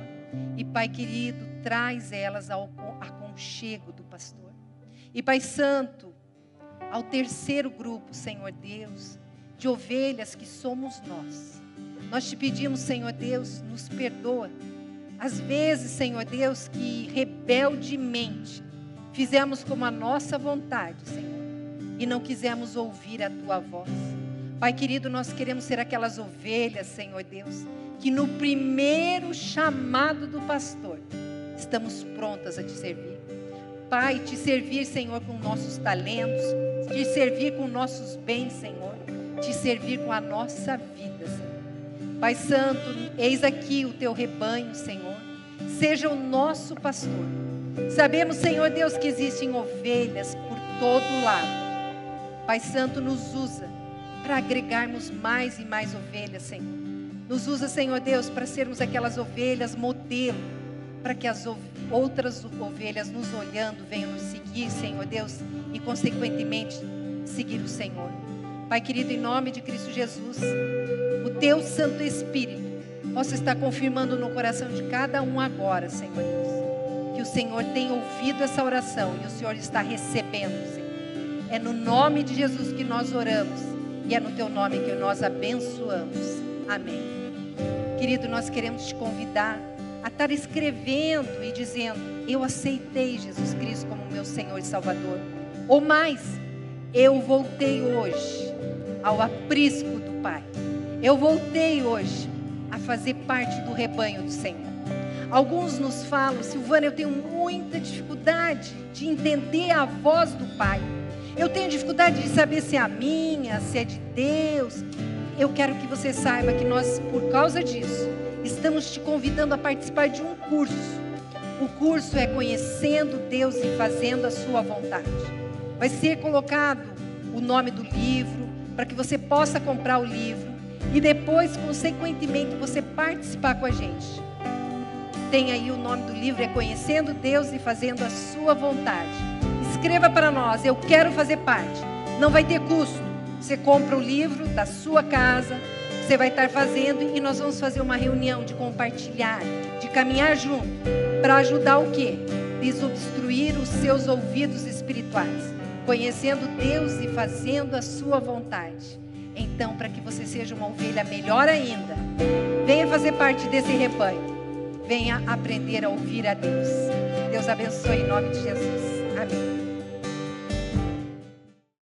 E 0.56 0.64
Pai 0.64 0.88
querido, 0.88 1.44
traz 1.62 2.12
elas 2.12 2.50
ao 2.50 2.70
aconchego 3.00 3.92
do 3.92 4.04
pastor. 4.04 4.52
E 5.14 5.22
Pai 5.22 5.40
Santo, 5.40 6.14
ao 6.90 7.02
terceiro 7.02 7.70
grupo, 7.70 8.12
Senhor 8.12 8.52
Deus, 8.52 9.18
de 9.56 9.68
ovelhas 9.68 10.34
que 10.34 10.46
somos 10.46 11.00
nós. 11.06 11.62
Nós 12.10 12.28
te 12.28 12.36
pedimos, 12.36 12.80
Senhor 12.80 13.12
Deus, 13.12 13.62
nos 13.62 13.88
perdoa. 13.88 14.50
Às 15.18 15.40
vezes, 15.40 15.90
Senhor 15.90 16.24
Deus, 16.24 16.68
que 16.68 17.08
rebeldemente 17.12 18.62
fizemos 19.12 19.64
como 19.64 19.84
a 19.84 19.90
nossa 19.90 20.36
vontade, 20.36 21.00
Senhor, 21.08 21.35
e 21.98 22.06
não 22.06 22.20
quisemos 22.20 22.76
ouvir 22.76 23.22
a 23.22 23.30
tua 23.30 23.58
voz. 23.58 23.90
Pai 24.58 24.72
querido, 24.72 25.10
nós 25.10 25.32
queremos 25.32 25.64
ser 25.64 25.78
aquelas 25.78 26.18
ovelhas, 26.18 26.86
Senhor 26.86 27.22
Deus, 27.22 27.66
que 28.00 28.10
no 28.10 28.26
primeiro 28.26 29.34
chamado 29.34 30.26
do 30.26 30.40
pastor 30.42 30.98
estamos 31.56 32.04
prontas 32.16 32.58
a 32.58 32.62
te 32.62 32.72
servir. 32.72 33.18
Pai, 33.90 34.18
te 34.20 34.36
servir, 34.36 34.84
Senhor, 34.84 35.20
com 35.20 35.38
nossos 35.38 35.78
talentos, 35.78 36.42
te 36.90 37.04
servir 37.04 37.56
com 37.56 37.68
nossos 37.68 38.16
bens, 38.16 38.52
Senhor, 38.54 38.94
te 39.40 39.52
servir 39.52 39.98
com 40.00 40.10
a 40.10 40.20
nossa 40.20 40.76
vida, 40.76 41.26
Senhor. 41.26 42.18
Pai 42.18 42.34
Santo, 42.34 42.80
eis 43.18 43.44
aqui 43.44 43.84
o 43.84 43.92
teu 43.92 44.12
rebanho, 44.12 44.74
Senhor. 44.74 45.16
Seja 45.78 46.08
o 46.08 46.16
nosso 46.16 46.74
pastor. 46.74 47.26
Sabemos, 47.94 48.36
Senhor 48.36 48.70
Deus, 48.70 48.96
que 48.96 49.06
existem 49.06 49.54
ovelhas 49.54 50.34
por 50.34 50.58
todo 50.80 51.24
lado. 51.24 51.65
Pai 52.46 52.60
Santo, 52.60 53.00
nos 53.00 53.34
usa 53.34 53.68
para 54.22 54.36
agregarmos 54.36 55.10
mais 55.10 55.58
e 55.58 55.64
mais 55.64 55.94
ovelhas, 55.94 56.42
Senhor. 56.42 56.64
Nos 57.28 57.48
usa, 57.48 57.66
Senhor 57.66 57.98
Deus, 57.98 58.30
para 58.30 58.46
sermos 58.46 58.80
aquelas 58.80 59.18
ovelhas 59.18 59.74
modelo, 59.74 60.38
para 61.02 61.12
que 61.12 61.26
as 61.26 61.44
outras 61.90 62.44
ovelhas 62.44 63.10
nos 63.10 63.34
olhando 63.34 63.84
venham 63.90 64.12
nos 64.12 64.22
seguir, 64.22 64.70
Senhor 64.70 65.04
Deus, 65.06 65.40
e 65.72 65.80
consequentemente 65.80 66.78
seguir 67.24 67.58
o 67.58 67.68
Senhor. 67.68 68.10
Pai 68.68 68.80
querido, 68.80 69.12
em 69.12 69.18
nome 69.18 69.50
de 69.50 69.60
Cristo 69.60 69.90
Jesus, 69.90 70.38
o 71.24 71.30
teu 71.40 71.60
Santo 71.62 72.02
Espírito 72.02 72.62
possa 73.12 73.34
estar 73.34 73.56
confirmando 73.56 74.16
no 74.16 74.30
coração 74.30 74.68
de 74.68 74.84
cada 74.84 75.20
um 75.20 75.40
agora, 75.40 75.88
Senhor 75.88 76.14
Deus, 76.14 77.16
que 77.16 77.22
o 77.22 77.26
Senhor 77.26 77.64
tem 77.72 77.90
ouvido 77.90 78.42
essa 78.44 78.62
oração 78.62 79.16
e 79.20 79.26
o 79.26 79.30
Senhor 79.30 79.56
está 79.56 79.80
recebendo. 79.80 80.75
É 81.50 81.58
no 81.58 81.72
nome 81.72 82.22
de 82.22 82.34
Jesus 82.34 82.72
que 82.72 82.84
nós 82.84 83.14
oramos 83.14 83.60
e 84.08 84.14
é 84.14 84.20
no 84.20 84.32
teu 84.32 84.48
nome 84.48 84.80
que 84.80 84.92
nós 84.92 85.22
abençoamos. 85.22 86.40
Amém. 86.68 87.02
Querido, 87.98 88.28
nós 88.28 88.50
queremos 88.50 88.86
te 88.86 88.94
convidar 88.94 89.58
a 90.02 90.08
estar 90.08 90.30
escrevendo 90.30 91.42
e 91.42 91.52
dizendo: 91.52 91.98
Eu 92.28 92.42
aceitei 92.42 93.18
Jesus 93.18 93.54
Cristo 93.54 93.86
como 93.86 94.04
meu 94.10 94.24
Senhor 94.24 94.58
e 94.58 94.62
Salvador. 94.62 95.18
Ou 95.68 95.80
mais, 95.80 96.20
eu 96.94 97.20
voltei 97.20 97.82
hoje 97.82 98.54
ao 99.02 99.20
aprisco 99.20 99.98
do 99.98 100.22
Pai. 100.22 100.42
Eu 101.02 101.16
voltei 101.16 101.82
hoje 101.82 102.28
a 102.70 102.78
fazer 102.78 103.14
parte 103.14 103.60
do 103.62 103.72
rebanho 103.72 104.22
do 104.22 104.30
Senhor. 104.30 104.66
Alguns 105.30 105.78
nos 105.78 106.04
falam, 106.04 106.42
Silvana, 106.42 106.86
eu 106.86 106.92
tenho 106.92 107.10
muita 107.10 107.80
dificuldade 107.80 108.72
de 108.92 109.08
entender 109.08 109.72
a 109.72 109.84
voz 109.84 110.32
do 110.32 110.46
Pai. 110.56 110.80
Eu 111.36 111.50
tenho 111.50 111.68
dificuldade 111.68 112.22
de 112.22 112.28
saber 112.30 112.62
se 112.62 112.76
é 112.76 112.78
a 112.78 112.88
minha, 112.88 113.60
se 113.60 113.76
é 113.76 113.84
de 113.84 113.98
Deus. 113.98 114.82
Eu 115.38 115.50
quero 115.50 115.74
que 115.74 115.86
você 115.86 116.10
saiba 116.10 116.54
que 116.54 116.64
nós, 116.64 116.98
por 117.10 117.30
causa 117.30 117.62
disso, 117.62 118.08
estamos 118.42 118.90
te 118.90 119.00
convidando 119.00 119.52
a 119.52 119.58
participar 119.58 120.08
de 120.08 120.22
um 120.22 120.34
curso. 120.34 120.74
O 121.60 121.68
curso 121.68 122.16
é 122.16 122.26
Conhecendo 122.26 123.28
Deus 123.28 123.54
e 123.56 123.76
Fazendo 123.76 124.26
a 124.26 124.30
Sua 124.30 124.62
Vontade. 124.62 125.10
Vai 125.78 125.90
ser 125.90 126.16
colocado 126.20 126.88
o 127.34 127.40
nome 127.40 127.70
do 127.70 127.82
livro, 127.82 128.48
para 128.74 128.86
que 128.86 128.94
você 128.94 129.18
possa 129.18 129.60
comprar 129.60 129.98
o 129.98 130.04
livro 130.04 130.48
e 130.94 131.02
depois, 131.02 131.54
consequentemente, 131.58 132.56
você 132.56 132.80
participar 132.80 133.56
com 133.56 133.66
a 133.66 133.70
gente. 133.70 134.22
Tem 135.30 135.52
aí 135.52 135.70
o 135.70 135.76
nome 135.76 136.04
do 136.04 136.12
livro, 136.14 136.42
é 136.42 136.48
Conhecendo 136.48 137.12
Deus 137.12 137.52
e 137.52 137.58
Fazendo 137.58 138.02
a 138.02 138.08
Sua 138.08 138.54
Vontade 138.54 139.35
escreva 139.76 140.08
para 140.08 140.30
nós, 140.30 140.64
eu 140.64 140.74
quero 140.74 141.12
fazer 141.12 141.36
parte. 141.38 141.80
Não 142.18 142.30
vai 142.30 142.42
ter 142.42 142.60
custo. 142.60 142.98
Você 143.38 143.56
compra 143.58 143.96
o 143.96 144.00
livro 144.00 144.46
da 144.48 144.64
sua 144.64 145.02
casa, 145.02 145.60
você 146.02 146.16
vai 146.16 146.28
estar 146.28 146.48
fazendo 146.48 147.14
e 147.14 147.20
nós 147.20 147.38
vamos 147.38 147.60
fazer 147.60 147.82
uma 147.82 147.96
reunião 147.96 148.42
de 148.42 148.54
compartilhar, 148.54 149.40
de 149.78 149.88
caminhar 149.88 150.34
junto, 150.34 150.66
para 151.20 151.36
ajudar 151.36 151.78
o 151.78 151.90
quê? 151.90 152.14
Desobstruir 152.60 153.56
os 153.58 153.68
seus 153.68 154.08
ouvidos 154.08 154.64
espirituais, 154.64 155.54
conhecendo 155.84 156.48
Deus 156.56 156.94
e 156.94 157.08
fazendo 157.08 157.74
a 157.74 157.82
sua 157.82 158.18
vontade. 158.18 158.98
Então, 159.36 159.76
para 159.76 159.90
que 159.90 160.00
você 160.00 160.24
seja 160.24 160.54
uma 160.54 160.68
ovelha 160.68 161.04
melhor 161.04 161.46
ainda, 161.48 161.94
venha 162.66 162.86
fazer 162.86 163.12
parte 163.12 163.46
desse 163.48 163.72
rebanho. 163.72 164.34
Venha 164.88 165.22
aprender 165.26 165.84
a 165.84 165.90
ouvir 165.90 166.26
a 166.26 166.32
Deus. 166.32 166.68
Deus 167.30 167.48
abençoe 167.48 167.98
em 167.98 168.06
nome 168.06 168.30
de 168.30 168.42
Jesus. 168.42 168.82
Amém. 169.20 169.65